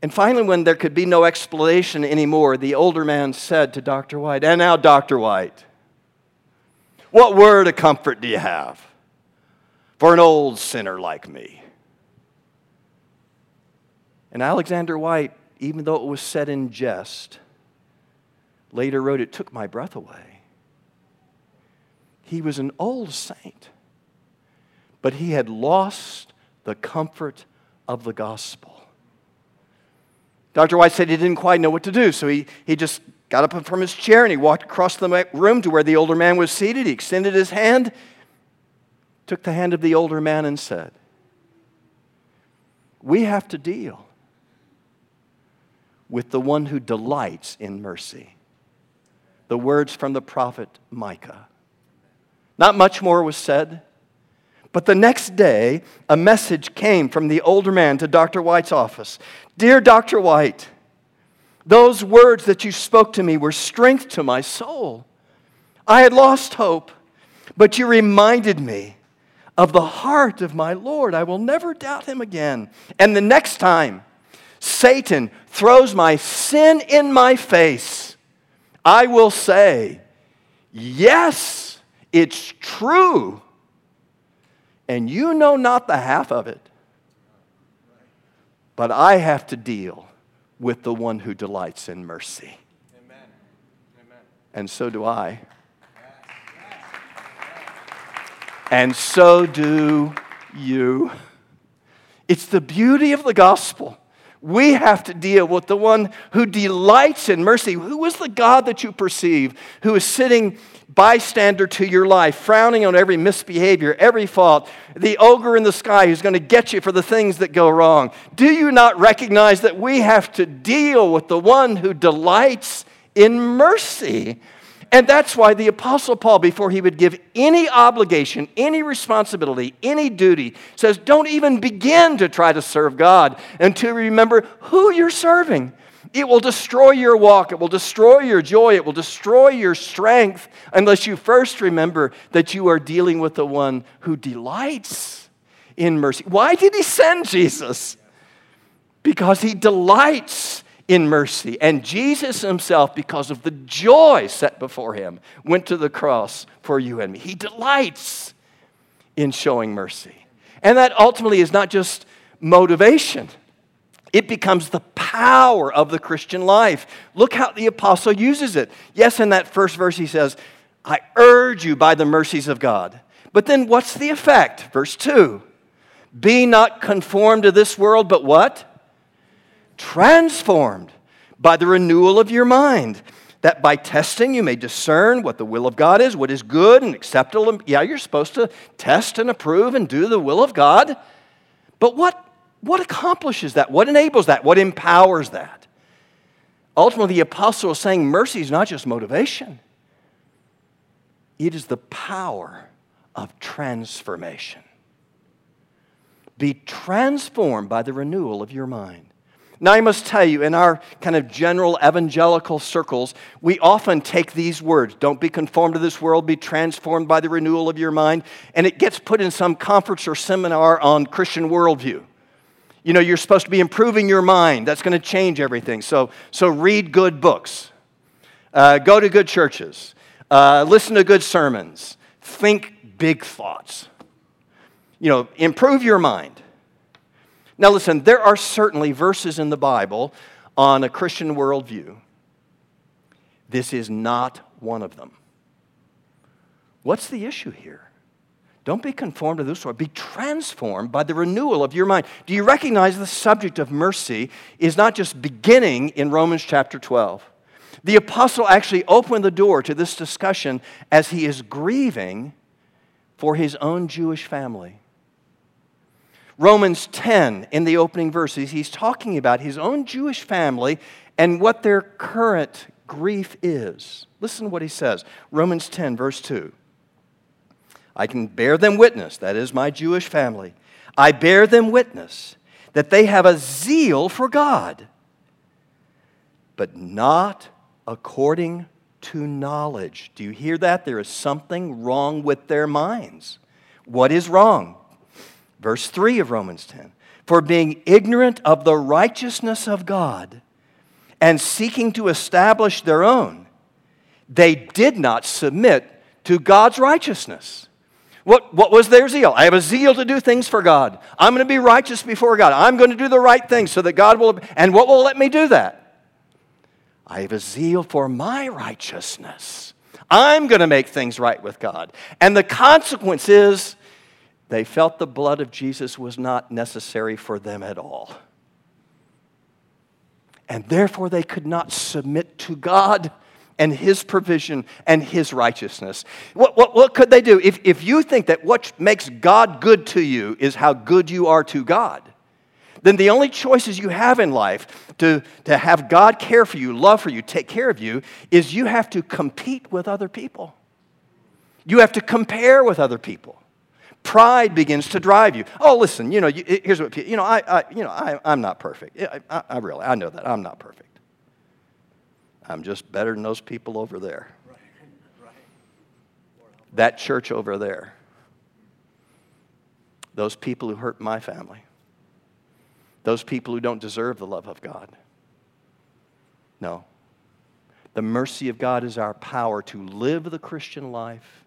And 0.00 0.14
finally, 0.14 0.44
when 0.44 0.62
there 0.62 0.76
could 0.76 0.94
be 0.94 1.04
no 1.04 1.24
explanation 1.24 2.04
anymore, 2.04 2.56
the 2.56 2.76
older 2.76 3.04
man 3.04 3.32
said 3.32 3.74
to 3.74 3.80
Dr. 3.82 4.20
Whyte, 4.20 4.44
And 4.44 4.60
now, 4.60 4.76
Dr. 4.76 5.18
Whyte, 5.18 5.64
what 7.10 7.34
word 7.34 7.66
of 7.66 7.74
comfort 7.74 8.20
do 8.20 8.28
you 8.28 8.38
have 8.38 8.80
for 9.96 10.12
an 10.12 10.20
old 10.20 10.60
sinner 10.60 11.00
like 11.00 11.26
me? 11.26 11.64
And 14.30 14.42
Alexander 14.42 14.96
Whyte, 14.96 15.32
even 15.58 15.84
though 15.84 15.96
it 15.96 16.04
was 16.04 16.20
said 16.20 16.48
in 16.48 16.70
jest, 16.70 17.40
later 18.70 19.02
wrote, 19.02 19.20
It 19.20 19.32
took 19.32 19.52
my 19.52 19.66
breath 19.66 19.96
away. 19.96 20.27
He 22.28 22.42
was 22.42 22.58
an 22.58 22.72
old 22.78 23.14
saint, 23.14 23.70
but 25.00 25.14
he 25.14 25.30
had 25.30 25.48
lost 25.48 26.34
the 26.64 26.74
comfort 26.74 27.46
of 27.88 28.04
the 28.04 28.12
gospel. 28.12 28.82
Dr. 30.52 30.76
Whyte 30.76 30.92
said 30.92 31.08
he 31.08 31.16
didn't 31.16 31.36
quite 31.36 31.58
know 31.58 31.70
what 31.70 31.84
to 31.84 31.92
do, 31.92 32.12
so 32.12 32.28
he, 32.28 32.44
he 32.66 32.76
just 32.76 33.00
got 33.30 33.44
up 33.44 33.64
from 33.64 33.80
his 33.80 33.94
chair 33.94 34.24
and 34.24 34.30
he 34.30 34.36
walked 34.36 34.64
across 34.64 34.96
the 34.96 35.26
room 35.32 35.62
to 35.62 35.70
where 35.70 35.82
the 35.82 35.96
older 35.96 36.14
man 36.14 36.36
was 36.36 36.50
seated. 36.50 36.84
He 36.84 36.92
extended 36.92 37.32
his 37.32 37.48
hand, 37.48 37.92
took 39.26 39.42
the 39.42 39.54
hand 39.54 39.72
of 39.72 39.80
the 39.80 39.94
older 39.94 40.20
man, 40.20 40.44
and 40.44 40.58
said, 40.58 40.92
We 43.02 43.22
have 43.22 43.48
to 43.48 43.56
deal 43.56 44.04
with 46.10 46.30
the 46.30 46.40
one 46.40 46.66
who 46.66 46.78
delights 46.78 47.56
in 47.58 47.80
mercy. 47.80 48.34
The 49.48 49.58
words 49.58 49.94
from 49.94 50.12
the 50.12 50.20
prophet 50.20 50.78
Micah. 50.90 51.48
Not 52.58 52.76
much 52.76 53.00
more 53.00 53.22
was 53.22 53.36
said, 53.36 53.82
but 54.72 54.84
the 54.84 54.94
next 54.94 55.36
day, 55.36 55.82
a 56.08 56.16
message 56.16 56.74
came 56.74 57.08
from 57.08 57.28
the 57.28 57.40
older 57.40 57.72
man 57.72 57.96
to 57.98 58.08
Dr. 58.08 58.42
Whyte's 58.42 58.72
office 58.72 59.18
Dear 59.56 59.80
Dr. 59.80 60.20
Whyte, 60.20 60.68
those 61.64 62.02
words 62.02 62.44
that 62.46 62.64
you 62.64 62.72
spoke 62.72 63.12
to 63.14 63.22
me 63.22 63.36
were 63.36 63.52
strength 63.52 64.08
to 64.10 64.22
my 64.22 64.40
soul. 64.40 65.04
I 65.86 66.02
had 66.02 66.12
lost 66.12 66.54
hope, 66.54 66.90
but 67.56 67.78
you 67.78 67.86
reminded 67.86 68.60
me 68.60 68.96
of 69.56 69.72
the 69.72 69.82
heart 69.82 70.40
of 70.40 70.54
my 70.54 70.72
Lord. 70.72 71.14
I 71.14 71.24
will 71.24 71.38
never 71.38 71.74
doubt 71.74 72.04
him 72.04 72.20
again. 72.20 72.70
And 72.98 73.14
the 73.14 73.20
next 73.20 73.58
time, 73.58 74.04
Satan 74.60 75.30
throws 75.46 75.94
my 75.94 76.16
sin 76.16 76.80
in 76.88 77.12
my 77.12 77.36
face, 77.36 78.16
I 78.84 79.06
will 79.06 79.30
say, 79.30 80.00
Yes, 80.72 81.67
it's 82.12 82.54
true. 82.60 83.42
And 84.88 85.10
you 85.10 85.34
know 85.34 85.56
not 85.56 85.86
the 85.86 85.98
half 85.98 86.32
of 86.32 86.46
it. 86.46 86.60
But 88.76 88.90
I 88.90 89.16
have 89.16 89.46
to 89.48 89.56
deal 89.56 90.08
with 90.60 90.82
the 90.82 90.94
one 90.94 91.20
who 91.20 91.34
delights 91.34 91.88
in 91.88 92.06
mercy. 92.06 92.58
Amen. 93.04 93.18
Amen. 94.00 94.18
And 94.54 94.70
so 94.70 94.88
do 94.88 95.04
I. 95.04 95.40
And 98.70 98.94
so 98.94 99.46
do 99.46 100.14
you. 100.56 101.10
It's 102.28 102.46
the 102.46 102.60
beauty 102.60 103.12
of 103.12 103.24
the 103.24 103.34
gospel 103.34 103.98
we 104.40 104.72
have 104.72 105.04
to 105.04 105.14
deal 105.14 105.46
with 105.46 105.66
the 105.66 105.76
one 105.76 106.10
who 106.32 106.46
delights 106.46 107.28
in 107.28 107.42
mercy. 107.42 107.72
Who 107.72 108.04
is 108.04 108.16
the 108.16 108.28
God 108.28 108.66
that 108.66 108.84
you 108.84 108.92
perceive 108.92 109.54
who 109.82 109.94
is 109.94 110.04
sitting 110.04 110.58
bystander 110.88 111.66
to 111.66 111.86
your 111.86 112.06
life, 112.06 112.36
frowning 112.36 112.84
on 112.84 112.96
every 112.96 113.16
misbehavior, 113.16 113.94
every 113.98 114.26
fault, 114.26 114.68
the 114.96 115.18
ogre 115.18 115.56
in 115.56 115.62
the 115.62 115.72
sky 115.72 116.06
who's 116.06 116.22
going 116.22 116.32
to 116.32 116.40
get 116.40 116.72
you 116.72 116.80
for 116.80 116.92
the 116.92 117.02
things 117.02 117.38
that 117.38 117.52
go 117.52 117.68
wrong? 117.68 118.10
Do 118.34 118.46
you 118.46 118.72
not 118.72 118.98
recognize 118.98 119.60
that 119.60 119.78
we 119.78 120.00
have 120.00 120.32
to 120.32 120.46
deal 120.46 121.12
with 121.12 121.28
the 121.28 121.38
one 121.38 121.76
who 121.76 121.94
delights 121.94 122.84
in 123.14 123.38
mercy? 123.40 124.40
And 124.90 125.06
that's 125.06 125.36
why 125.36 125.54
the 125.54 125.68
Apostle 125.68 126.16
Paul, 126.16 126.38
before 126.38 126.70
he 126.70 126.80
would 126.80 126.96
give 126.96 127.20
any 127.34 127.68
obligation, 127.68 128.48
any 128.56 128.82
responsibility, 128.82 129.74
any 129.82 130.08
duty, 130.08 130.54
says, 130.76 130.96
Don't 130.96 131.28
even 131.28 131.60
begin 131.60 132.16
to 132.18 132.28
try 132.28 132.52
to 132.52 132.62
serve 132.62 132.96
God 132.96 133.38
until 133.60 133.90
you 133.90 133.96
remember 133.96 134.46
who 134.60 134.92
you're 134.92 135.10
serving. 135.10 135.72
It 136.14 136.26
will 136.26 136.40
destroy 136.40 136.92
your 136.92 137.16
walk. 137.16 137.52
It 137.52 137.58
will 137.58 137.68
destroy 137.68 138.20
your 138.20 138.40
joy. 138.40 138.76
It 138.76 138.84
will 138.84 138.94
destroy 138.94 139.48
your 139.48 139.74
strength 139.74 140.48
unless 140.72 141.06
you 141.06 141.16
first 141.16 141.60
remember 141.60 142.12
that 142.32 142.54
you 142.54 142.68
are 142.68 142.78
dealing 142.78 143.18
with 143.18 143.34
the 143.34 143.44
one 143.44 143.84
who 144.00 144.16
delights 144.16 145.28
in 145.76 146.00
mercy. 146.00 146.24
Why 146.26 146.54
did 146.54 146.74
he 146.74 146.82
send 146.82 147.28
Jesus? 147.28 147.98
Because 149.02 149.42
he 149.42 149.52
delights 149.54 150.64
in 150.88 151.06
mercy. 151.06 151.60
And 151.60 151.84
Jesus 151.84 152.40
himself, 152.40 152.94
because 152.94 153.30
of 153.30 153.42
the 153.42 153.50
joy 153.50 154.26
set 154.26 154.58
before 154.58 154.94
him, 154.94 155.20
went 155.44 155.66
to 155.66 155.76
the 155.76 155.90
cross 155.90 156.46
for 156.62 156.80
you 156.80 157.00
and 157.00 157.12
me. 157.12 157.18
He 157.18 157.34
delights 157.34 158.32
in 159.14 159.30
showing 159.30 159.74
mercy. 159.74 160.14
And 160.62 160.78
that 160.78 160.98
ultimately 160.98 161.40
is 161.40 161.52
not 161.52 161.70
just 161.70 162.06
motivation, 162.40 163.28
it 164.12 164.26
becomes 164.26 164.70
the 164.70 164.80
power 164.80 165.72
of 165.72 165.90
the 165.90 165.98
Christian 165.98 166.46
life. 166.46 166.86
Look 167.14 167.34
how 167.34 167.52
the 167.52 167.66
apostle 167.66 168.12
uses 168.12 168.56
it. 168.56 168.70
Yes, 168.94 169.20
in 169.20 169.28
that 169.28 169.46
first 169.46 169.76
verse, 169.76 169.98
he 169.98 170.06
says, 170.06 170.36
I 170.82 171.00
urge 171.16 171.64
you 171.66 171.76
by 171.76 171.94
the 171.94 172.06
mercies 172.06 172.48
of 172.48 172.58
God. 172.58 173.00
But 173.34 173.44
then 173.44 173.66
what's 173.66 173.92
the 173.92 174.08
effect? 174.08 174.72
Verse 174.72 174.96
2 174.96 175.42
Be 176.18 176.46
not 176.46 176.80
conformed 176.80 177.42
to 177.42 177.52
this 177.52 177.76
world, 177.76 178.08
but 178.08 178.24
what? 178.24 178.67
Transformed 179.78 180.92
by 181.38 181.56
the 181.56 181.66
renewal 181.66 182.18
of 182.18 182.30
your 182.30 182.44
mind, 182.44 183.00
that 183.40 183.62
by 183.62 183.76
testing 183.76 184.34
you 184.34 184.42
may 184.42 184.56
discern 184.56 185.22
what 185.22 185.38
the 185.38 185.44
will 185.44 185.66
of 185.66 185.76
God 185.76 186.00
is, 186.00 186.16
what 186.16 186.30
is 186.30 186.42
good 186.42 186.82
and 186.82 186.94
acceptable. 186.94 187.60
Yeah, 187.66 187.82
you're 187.82 187.98
supposed 187.98 188.34
to 188.34 188.50
test 188.76 189.18
and 189.18 189.30
approve 189.30 189.74
and 189.74 189.88
do 189.88 190.08
the 190.08 190.18
will 190.18 190.42
of 190.42 190.52
God. 190.52 190.96
But 191.78 191.96
what, 191.96 192.28
what 192.60 192.80
accomplishes 192.80 193.54
that? 193.54 193.70
What 193.70 193.88
enables 193.88 194.26
that? 194.26 194.42
What 194.44 194.58
empowers 194.58 195.30
that? 195.30 195.68
Ultimately, 196.76 197.14
the 197.14 197.20
apostle 197.20 197.70
is 197.70 197.78
saying 197.78 198.06
mercy 198.06 198.40
is 198.40 198.50
not 198.50 198.68
just 198.68 198.86
motivation, 198.86 199.60
it 201.38 201.54
is 201.54 201.66
the 201.66 201.76
power 201.76 202.68
of 203.14 203.38
transformation. 203.38 204.62
Be 206.36 206.54
transformed 206.54 207.68
by 207.68 207.82
the 207.82 207.92
renewal 207.92 208.42
of 208.42 208.52
your 208.52 208.66
mind. 208.66 209.07
Now, 209.60 209.72
I 209.72 209.80
must 209.80 210.06
tell 210.06 210.24
you, 210.24 210.44
in 210.44 210.54
our 210.54 210.80
kind 211.00 211.16
of 211.16 211.26
general 211.26 211.76
evangelical 211.84 212.60
circles, 212.60 213.12
we 213.40 213.58
often 213.58 214.00
take 214.00 214.32
these 214.32 214.62
words 214.62 214.94
don't 214.94 215.20
be 215.20 215.28
conformed 215.28 215.74
to 215.74 215.80
this 215.80 216.00
world, 216.00 216.26
be 216.26 216.36
transformed 216.36 217.08
by 217.08 217.18
the 217.18 217.28
renewal 217.28 217.68
of 217.68 217.76
your 217.76 217.90
mind, 217.90 218.22
and 218.54 218.66
it 218.66 218.78
gets 218.78 219.00
put 219.00 219.20
in 219.20 219.32
some 219.32 219.56
conference 219.56 220.06
or 220.06 220.14
seminar 220.14 220.80
on 220.80 221.06
Christian 221.06 221.48
worldview. 221.50 222.04
You 222.84 222.92
know, 222.92 223.00
you're 223.00 223.16
supposed 223.16 223.46
to 223.46 223.50
be 223.50 223.58
improving 223.58 224.08
your 224.08 224.22
mind, 224.22 224.68
that's 224.68 224.80
going 224.80 224.92
to 224.92 225.04
change 225.04 225.40
everything. 225.40 225.82
So, 225.82 226.10
so 226.30 226.46
read 226.46 226.92
good 226.92 227.20
books, 227.20 227.72
uh, 228.54 228.78
go 228.78 229.00
to 229.00 229.08
good 229.08 229.26
churches, 229.26 229.96
uh, 230.30 230.64
listen 230.68 230.94
to 230.94 231.02
good 231.02 231.24
sermons, 231.24 231.96
think 232.20 232.96
big 232.96 233.24
thoughts. 233.24 233.88
you 235.00 235.08
know, 235.08 235.28
improve 235.36 235.82
your 235.82 235.98
mind. 235.98 236.42
Now, 237.58 237.70
listen, 237.70 238.04
there 238.04 238.20
are 238.20 238.36
certainly 238.36 238.92
verses 238.92 239.40
in 239.40 239.50
the 239.50 239.56
Bible 239.56 240.14
on 240.56 240.84
a 240.84 240.88
Christian 240.88 241.34
worldview. 241.34 241.96
This 243.48 243.72
is 243.72 243.90
not 243.90 244.40
one 244.60 244.82
of 244.82 244.96
them. 244.96 245.12
What's 246.84 247.08
the 247.08 247.26
issue 247.26 247.50
here? 247.50 247.90
Don't 248.64 248.82
be 248.82 248.92
conformed 248.92 249.38
to 249.38 249.44
this 249.44 249.64
world. 249.64 249.78
Be 249.78 249.88
transformed 249.88 250.92
by 250.92 251.02
the 251.02 251.14
renewal 251.14 251.64
of 251.64 251.74
your 251.74 251.86
mind. 251.86 252.06
Do 252.26 252.34
you 252.34 252.44
recognize 252.44 252.98
the 252.98 253.06
subject 253.06 253.58
of 253.58 253.70
mercy 253.70 254.30
is 254.58 254.76
not 254.76 254.94
just 254.94 255.20
beginning 255.20 255.88
in 255.90 256.10
Romans 256.10 256.42
chapter 256.42 256.78
12? 256.78 257.24
The 257.82 257.96
apostle 257.96 258.46
actually 258.46 258.84
opened 258.84 259.24
the 259.24 259.30
door 259.30 259.62
to 259.62 259.74
this 259.74 259.96
discussion 259.96 260.60
as 260.92 261.08
he 261.08 261.24
is 261.24 261.42
grieving 261.42 262.34
for 263.16 263.36
his 263.36 263.56
own 263.56 263.88
Jewish 263.88 264.26
family. 264.26 264.80
Romans 266.38 266.86
10, 266.92 267.48
in 267.50 267.64
the 267.64 267.76
opening 267.76 268.12
verses, 268.12 268.52
he's 268.52 268.70
talking 268.70 269.18
about 269.18 269.40
his 269.40 269.58
own 269.58 269.84
Jewish 269.84 270.22
family 270.22 270.78
and 271.18 271.40
what 271.40 271.64
their 271.64 271.82
current 271.82 272.68
grief 272.86 273.36
is. 273.42 274.06
Listen 274.20 274.46
to 274.46 274.50
what 274.50 274.62
he 274.62 274.68
says 274.68 275.04
Romans 275.32 275.68
10, 275.68 275.96
verse 275.96 276.20
2. 276.20 276.52
I 277.96 278.06
can 278.06 278.28
bear 278.28 278.56
them 278.56 278.76
witness, 278.76 279.16
that 279.16 279.34
is 279.34 279.52
my 279.52 279.70
Jewish 279.70 280.06
family. 280.06 280.54
I 280.96 281.10
bear 281.10 281.48
them 281.48 281.72
witness 281.72 282.36
that 282.72 282.90
they 282.90 283.06
have 283.06 283.26
a 283.26 283.36
zeal 283.36 284.08
for 284.08 284.28
God, 284.28 284.86
but 286.54 286.76
not 286.76 287.48
according 287.88 288.66
to 289.00 289.26
knowledge. 289.26 290.12
Do 290.14 290.22
you 290.22 290.30
hear 290.30 290.56
that? 290.58 290.84
There 290.84 291.00
is 291.00 291.08
something 291.08 291.82
wrong 291.82 292.22
with 292.22 292.46
their 292.46 292.68
minds. 292.68 293.40
What 293.84 294.12
is 294.12 294.28
wrong? 294.28 294.77
Verse 295.60 295.88
3 295.88 296.18
of 296.20 296.30
Romans 296.30 296.66
10 296.66 296.92
For 297.26 297.40
being 297.40 297.82
ignorant 297.86 298.40
of 298.44 298.64
the 298.64 298.76
righteousness 298.76 299.66
of 299.66 299.86
God 299.86 300.42
and 301.20 301.40
seeking 301.40 301.92
to 301.92 302.08
establish 302.08 302.82
their 302.82 303.02
own, 303.02 303.46
they 304.28 304.54
did 304.54 304.98
not 304.98 305.24
submit 305.24 305.90
to 306.24 306.38
God's 306.38 306.78
righteousness. 306.78 307.68
What, 308.24 308.52
what 308.52 308.70
was 308.70 308.90
their 308.90 309.08
zeal? 309.08 309.32
I 309.34 309.44
have 309.44 309.54
a 309.54 309.60
zeal 309.60 309.94
to 309.94 310.04
do 310.04 310.20
things 310.20 310.48
for 310.48 310.60
God. 310.60 310.98
I'm 311.18 311.32
going 311.32 311.46
to 311.46 311.48
be 311.48 311.58
righteous 311.58 312.02
before 312.02 312.36
God. 312.36 312.52
I'm 312.52 312.76
going 312.76 312.90
to 312.90 312.96
do 312.96 313.08
the 313.08 313.18
right 313.18 313.48
thing 313.48 313.66
so 313.66 313.80
that 313.80 313.94
God 313.94 314.20
will. 314.20 314.38
And 314.54 314.74
what 314.74 314.86
will 314.86 315.02
let 315.02 315.16
me 315.16 315.30
do 315.30 315.48
that? 315.48 316.04
I 317.06 317.22
have 317.22 317.32
a 317.32 317.38
zeal 317.38 317.82
for 317.82 318.06
my 318.06 318.48
righteousness. 318.48 319.72
I'm 320.10 320.46
going 320.46 320.60
to 320.60 320.66
make 320.66 320.88
things 320.88 321.18
right 321.18 321.42
with 321.42 321.58
God. 321.58 321.94
And 322.20 322.36
the 322.36 322.42
consequence 322.42 323.30
is 323.30 323.76
they 324.48 324.64
felt 324.64 324.98
the 324.98 325.06
blood 325.06 325.40
of 325.40 325.50
Jesus 325.50 325.98
was 325.98 326.18
not 326.18 326.50
necessary 326.50 327.16
for 327.16 327.38
them 327.38 327.62
at 327.62 327.78
all. 327.78 328.14
And 330.48 330.66
therefore, 330.68 331.10
they 331.10 331.22
could 331.22 331.46
not 331.46 331.72
submit 331.72 332.38
to 332.38 332.56
God 332.56 333.10
and 333.58 333.72
His 333.74 334.02
provision 334.02 334.64
and 334.86 335.02
His 335.02 335.32
righteousness. 335.32 336.04
What, 336.32 336.56
what, 336.56 336.74
what 336.74 336.94
could 336.94 337.10
they 337.10 337.20
do? 337.20 337.38
If, 337.40 337.60
if 337.64 337.84
you 337.84 338.02
think 338.02 338.26
that 338.26 338.44
what 338.44 338.72
makes 338.78 339.10
God 339.10 339.60
good 339.60 339.86
to 339.88 340.00
you 340.00 340.36
is 340.40 340.54
how 340.54 340.72
good 340.72 341.10
you 341.10 341.26
are 341.26 341.44
to 341.44 341.64
God, 341.64 342.02
then 342.82 342.96
the 342.96 343.10
only 343.10 343.28
choices 343.28 343.78
you 343.78 343.88
have 343.88 344.20
in 344.20 344.30
life 344.30 344.94
to, 344.98 345.22
to 345.44 345.58
have 345.58 345.88
God 345.88 346.18
care 346.18 346.46
for 346.46 346.56
you, 346.56 346.76
love 346.76 347.00
for 347.02 347.10
you, 347.10 347.20
take 347.20 347.48
care 347.48 347.68
of 347.68 347.80
you, 347.80 348.02
is 348.30 348.54
you 348.54 348.66
have 348.66 348.88
to 348.90 349.02
compete 349.02 349.70
with 349.70 349.88
other 349.88 350.08
people. 350.08 350.54
You 351.66 351.80
have 351.80 351.92
to 351.92 352.00
compare 352.00 352.64
with 352.64 352.78
other 352.78 352.96
people. 352.96 353.42
Pride 354.02 354.54
begins 354.54 354.88
to 354.90 355.00
drive 355.00 355.36
you. 355.36 355.44
Oh, 355.60 355.76
listen, 355.76 356.12
you 356.12 356.20
know, 356.20 356.28
you, 356.28 356.44
here's 356.46 356.80
what, 356.80 356.96
you 356.96 357.16
know, 357.16 357.24
I, 357.24 357.42
I 357.46 357.64
you 357.70 357.84
know, 357.84 357.90
I, 357.90 358.18
I'm 358.24 358.40
not 358.40 358.58
perfect. 358.58 359.00
I, 359.00 359.20
I, 359.28 359.42
I 359.48 359.58
really, 359.58 359.84
I 359.84 359.94
know 359.94 360.08
that. 360.08 360.26
I'm 360.26 360.42
not 360.42 360.58
perfect. 360.58 360.98
I'm 362.46 362.62
just 362.62 362.90
better 362.90 363.12
than 363.12 363.22
those 363.22 363.40
people 363.40 363.78
over 363.78 363.98
there. 363.98 364.28
That 366.74 366.98
church 366.98 367.30
over 367.30 367.58
there. 367.58 367.94
Those 370.14 370.36
people 370.36 370.68
who 370.68 370.76
hurt 370.76 371.00
my 371.00 371.20
family. 371.20 371.62
Those 373.04 373.22
people 373.22 373.54
who 373.54 373.60
don't 373.60 373.80
deserve 373.80 374.18
the 374.18 374.26
love 374.26 374.48
of 374.48 374.60
God. 374.60 374.90
No. 376.60 376.84
The 377.94 378.02
mercy 378.02 378.48
of 378.48 378.58
God 378.58 378.84
is 378.84 378.98
our 378.98 379.14
power 379.14 379.62
to 379.62 379.82
live 379.82 380.24
the 380.30 380.38
Christian 380.38 380.92
life. 380.92 381.44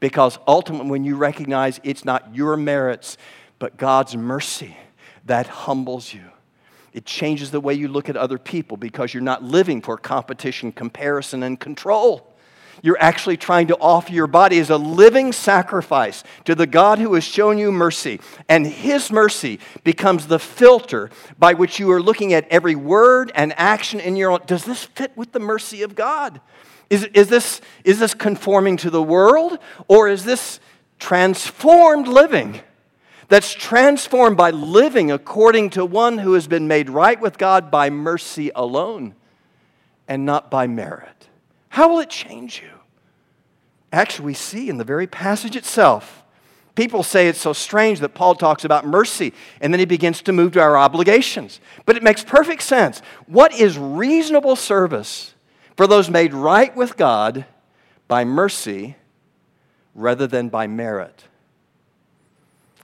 Because 0.00 0.38
ultimately, 0.46 0.90
when 0.90 1.04
you 1.04 1.16
recognize 1.16 1.80
it's 1.84 2.04
not 2.04 2.34
your 2.34 2.56
merits, 2.56 3.16
but 3.58 3.76
God's 3.76 4.16
mercy, 4.16 4.76
that 5.26 5.46
humbles 5.46 6.12
you. 6.12 6.24
It 6.92 7.06
changes 7.06 7.50
the 7.50 7.60
way 7.60 7.74
you 7.74 7.88
look 7.88 8.08
at 8.08 8.16
other 8.16 8.38
people 8.38 8.76
because 8.76 9.14
you're 9.14 9.22
not 9.22 9.42
living 9.42 9.80
for 9.80 9.96
competition, 9.96 10.72
comparison, 10.72 11.42
and 11.42 11.58
control. 11.58 12.28
You're 12.82 13.00
actually 13.00 13.36
trying 13.36 13.68
to 13.68 13.76
offer 13.76 14.12
your 14.12 14.26
body 14.26 14.58
as 14.58 14.70
a 14.70 14.76
living 14.76 15.32
sacrifice 15.32 16.24
to 16.44 16.54
the 16.54 16.66
God 16.66 16.98
who 16.98 17.14
has 17.14 17.24
shown 17.24 17.58
you 17.58 17.70
mercy. 17.70 18.20
And 18.48 18.66
His 18.66 19.12
mercy 19.12 19.60
becomes 19.84 20.26
the 20.26 20.38
filter 20.38 21.10
by 21.38 21.54
which 21.54 21.78
you 21.78 21.90
are 21.92 22.02
looking 22.02 22.32
at 22.32 22.48
every 22.48 22.74
word 22.74 23.30
and 23.34 23.52
action 23.56 24.00
in 24.00 24.16
your 24.16 24.32
own. 24.32 24.40
Does 24.46 24.64
this 24.64 24.84
fit 24.84 25.16
with 25.16 25.32
the 25.32 25.40
mercy 25.40 25.82
of 25.82 25.94
God? 25.94 26.40
Is, 26.90 27.04
is, 27.14 27.28
this, 27.28 27.60
is 27.84 27.98
this 27.98 28.14
conforming 28.14 28.76
to 28.78 28.90
the 28.90 29.02
world 29.02 29.58
or 29.88 30.08
is 30.08 30.24
this 30.24 30.60
transformed 30.98 32.06
living? 32.06 32.60
that's 33.32 33.54
transformed 33.54 34.36
by 34.36 34.50
living 34.50 35.10
according 35.10 35.70
to 35.70 35.86
one 35.86 36.18
who 36.18 36.34
has 36.34 36.46
been 36.46 36.68
made 36.68 36.90
right 36.90 37.18
with 37.18 37.38
God 37.38 37.70
by 37.70 37.88
mercy 37.88 38.50
alone 38.54 39.14
and 40.06 40.26
not 40.26 40.50
by 40.50 40.66
merit. 40.66 41.28
How 41.70 41.88
will 41.88 42.00
it 42.00 42.10
change 42.10 42.60
you? 42.60 42.68
Actually, 43.90 44.26
we 44.26 44.34
see 44.34 44.68
in 44.68 44.76
the 44.76 44.84
very 44.84 45.06
passage 45.06 45.56
itself. 45.56 46.24
People 46.74 47.02
say 47.02 47.26
it's 47.26 47.40
so 47.40 47.54
strange 47.54 48.00
that 48.00 48.10
Paul 48.10 48.34
talks 48.34 48.66
about 48.66 48.86
mercy 48.86 49.32
and 49.62 49.72
then 49.72 49.78
he 49.78 49.86
begins 49.86 50.20
to 50.20 50.32
move 50.34 50.52
to 50.52 50.60
our 50.60 50.76
obligations. 50.76 51.58
But 51.86 51.96
it 51.96 52.02
makes 52.02 52.22
perfect 52.22 52.62
sense. 52.62 53.00
What 53.26 53.54
is 53.54 53.78
reasonable 53.78 54.56
service 54.56 55.32
for 55.76 55.86
those 55.86 56.10
made 56.10 56.34
right 56.34 56.74
with 56.76 56.96
God 56.96 57.44
by 58.08 58.24
mercy 58.24 58.96
rather 59.94 60.26
than 60.26 60.48
by 60.48 60.66
merit? 60.66 61.24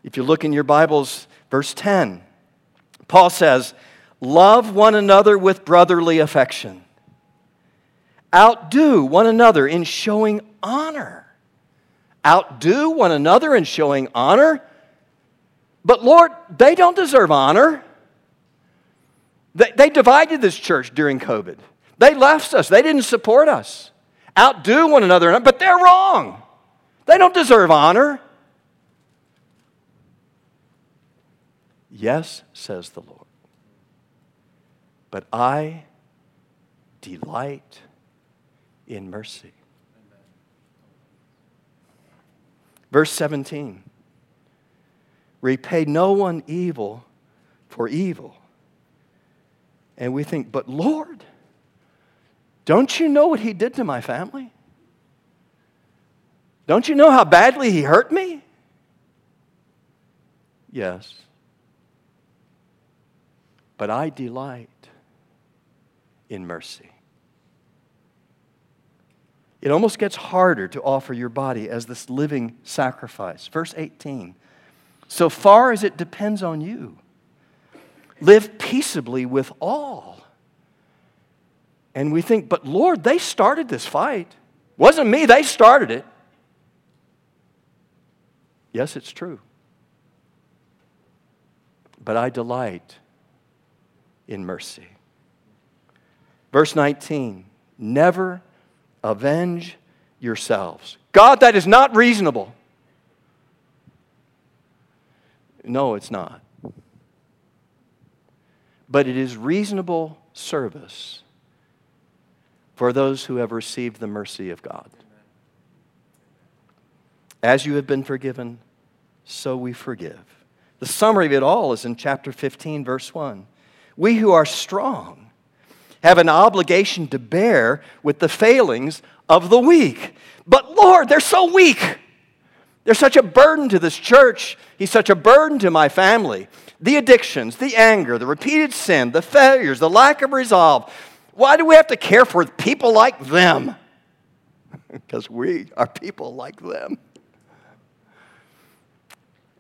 If 0.05 0.17
you 0.17 0.23
look 0.23 0.45
in 0.45 0.53
your 0.53 0.65
Bibles, 0.65 1.27
verse 1.51 1.75
10, 1.75 2.23
Paul 3.09 3.31
says, 3.31 3.75
Love 4.21 4.75
one 4.75 4.95
another 4.95 5.39
with 5.39 5.65
brotherly 5.65 6.19
affection. 6.19 6.85
Outdo 8.35 9.05
one 9.05 9.27
another 9.27 9.67
in 9.67 9.85
showing 9.85 10.41
honor. 10.63 11.27
Outdo 12.27 12.91
one 12.91 13.13
another 13.13 13.55
in 13.55 13.65
showing 13.65 14.09
honor. 14.15 14.63
But 15.85 16.05
Lord, 16.05 16.33
they 16.57 16.75
don't 16.75 16.97
deserve 16.97 17.31
honor. 17.31 17.83
They, 19.55 19.73
they 19.77 19.89
divided 19.89 20.43
this 20.43 20.57
church 20.57 20.95
during 20.95 21.21
COVID. 21.21 21.59
They 21.99 22.15
left 22.15 22.55
us, 22.55 22.69
they 22.69 22.83
didn't 22.83 23.03
support 23.03 23.49
us. 23.49 23.91
Outdo 24.39 24.87
one 24.87 25.03
another, 25.03 25.39
but 25.41 25.59
they're 25.59 25.77
wrong. 25.77 26.43
They 27.07 27.19
don't 27.19 27.35
deserve 27.35 27.71
honor. 27.71 28.21
Yes, 31.91 32.43
says 32.53 32.91
the 32.91 33.01
Lord. 33.01 33.27
But 35.11 35.27
I 35.33 35.85
delight 37.01 37.81
in 38.87 39.11
mercy. 39.11 39.53
Verse 42.91 43.11
17 43.13 43.83
Repay 45.41 45.85
no 45.85 46.13
one 46.13 46.43
evil 46.47 47.05
for 47.69 47.89
evil. 47.89 48.35
And 49.97 50.13
we 50.13 50.25
think, 50.25 50.51
but 50.51 50.69
Lord, 50.69 51.25
don't 52.69 53.01
you 53.01 53.09
know 53.09 53.27
what 53.29 53.41
he 53.41 53.53
did 53.53 53.75
to 53.75 53.85
my 53.85 54.01
family? 54.01 54.53
Don't 56.69 56.87
you 56.87 56.95
know 56.95 57.11
how 57.11 57.25
badly 57.25 57.73
he 57.73 57.83
hurt 57.83 58.13
me? 58.13 58.45
Yes 60.71 61.15
but 63.79 63.91
I 63.91 64.11
delight 64.11 64.69
in 66.29 66.47
mercy. 66.47 66.91
It 69.63 69.71
almost 69.71 69.99
gets 69.99 70.17
harder 70.17 70.69
to 70.69 70.83
offer 70.83 71.15
your 71.15 71.29
body 71.29 71.71
as 71.71 71.87
this 71.87 72.11
living 72.11 72.59
sacrifice. 72.65 73.49
Verse 73.49 73.73
18 73.77 74.35
So 75.07 75.31
far 75.31 75.73
as 75.73 75.83
it 75.83 75.97
depends 75.97 76.43
on 76.43 76.61
you, 76.61 76.99
live 78.21 78.59
peaceably 78.59 79.25
with 79.25 79.53
all. 79.61 80.18
And 81.99 82.13
we 82.13 82.23
think, 82.23 82.49
but 82.49 82.65
Lord, 82.65 83.03
they 83.03 83.19
started 83.19 83.69
this 83.69 83.85
fight. 83.85 84.37
Wasn't 84.77 85.11
me, 85.11 85.27
they 85.27 85.43
started 85.43 85.91
it. 85.91 86.05
Yes, 88.73 88.95
it's 88.95 89.11
true. 89.11 89.41
but 92.05 92.17
I 92.17 92.31
delight 92.31 92.99
in 94.29 94.47
mercy. 94.47 94.87
Verse 96.53 96.77
19 96.77 97.47
Never 97.77 98.43
avenge 99.03 99.77
yourselves. 100.21 100.99
God, 101.11 101.41
that 101.41 101.57
is 101.57 101.67
not 101.67 101.97
reasonable. 101.97 102.55
No, 105.65 105.97
it's 105.97 106.13
not. 106.13 106.43
But 108.89 109.09
it 109.09 109.17
is 109.17 109.37
reasonable 109.37 110.17
service 110.33 111.25
for 112.79 112.93
those 112.93 113.25
who 113.25 113.37
have 113.39 113.51
received 113.51 113.99
the 113.99 114.07
mercy 114.07 114.51
of 114.51 114.63
God. 114.63 114.89
As 117.43 117.67
you 117.67 117.75
have 117.75 117.89
been 117.89 118.05
forgiven, 118.05 118.61
so 119.25 119.57
we 119.57 119.73
forgive. 119.73 120.21
The 120.79 120.87
summary 120.87 121.27
of 121.27 121.33
it 121.33 121.43
all 121.43 121.73
is 121.73 121.85
in 121.85 121.97
chapter 121.97 122.31
15, 122.31 122.85
verse 122.85 123.13
1. 123.13 123.49
We 123.97 124.15
who 124.19 124.31
are 124.31 124.47
strong 124.47 125.31
have 126.05 126.19
an 126.19 126.29
obligation 126.29 127.09
to 127.09 127.19
bear 127.19 127.83
with 128.05 128.21
the 128.21 128.29
failings 128.29 129.03
of 129.29 129.51
the 129.51 129.59
weak. 129.59 130.15
But 130.47 130.77
Lord, 130.77 131.09
they're 131.09 131.19
so 131.19 131.53
weak. 131.53 131.99
They're 132.85 132.95
such 132.95 133.17
a 133.17 133.25
burden 133.25 133.69
to 133.71 133.81
this 133.81 133.97
church. 133.97 134.57
He's 134.79 134.93
such 134.93 135.11
a 135.11 135.17
burden 135.17 135.59
to 135.59 135.73
my 135.73 135.89
family. 135.89 136.47
The 136.81 136.95
addictions, 136.95 137.57
the 137.57 137.75
anger, 137.75 138.19
the 138.19 138.27
repeated 138.27 138.73
sin, 138.73 139.11
the 139.11 139.21
failures, 139.21 139.81
the 139.81 139.91
lack 139.91 140.23
of 140.23 140.33
resolve. 140.33 140.95
Why 141.39 141.57
do 141.57 141.65
we 141.65 141.77
have 141.77 141.87
to 141.87 141.97
care 141.97 142.25
for 142.25 142.45
people 142.45 142.93
like 142.93 143.27
them? 143.27 143.77
because 144.91 145.31
we 145.31 145.69
are 145.77 145.87
people 145.87 146.35
like 146.35 146.61
them. 146.61 146.99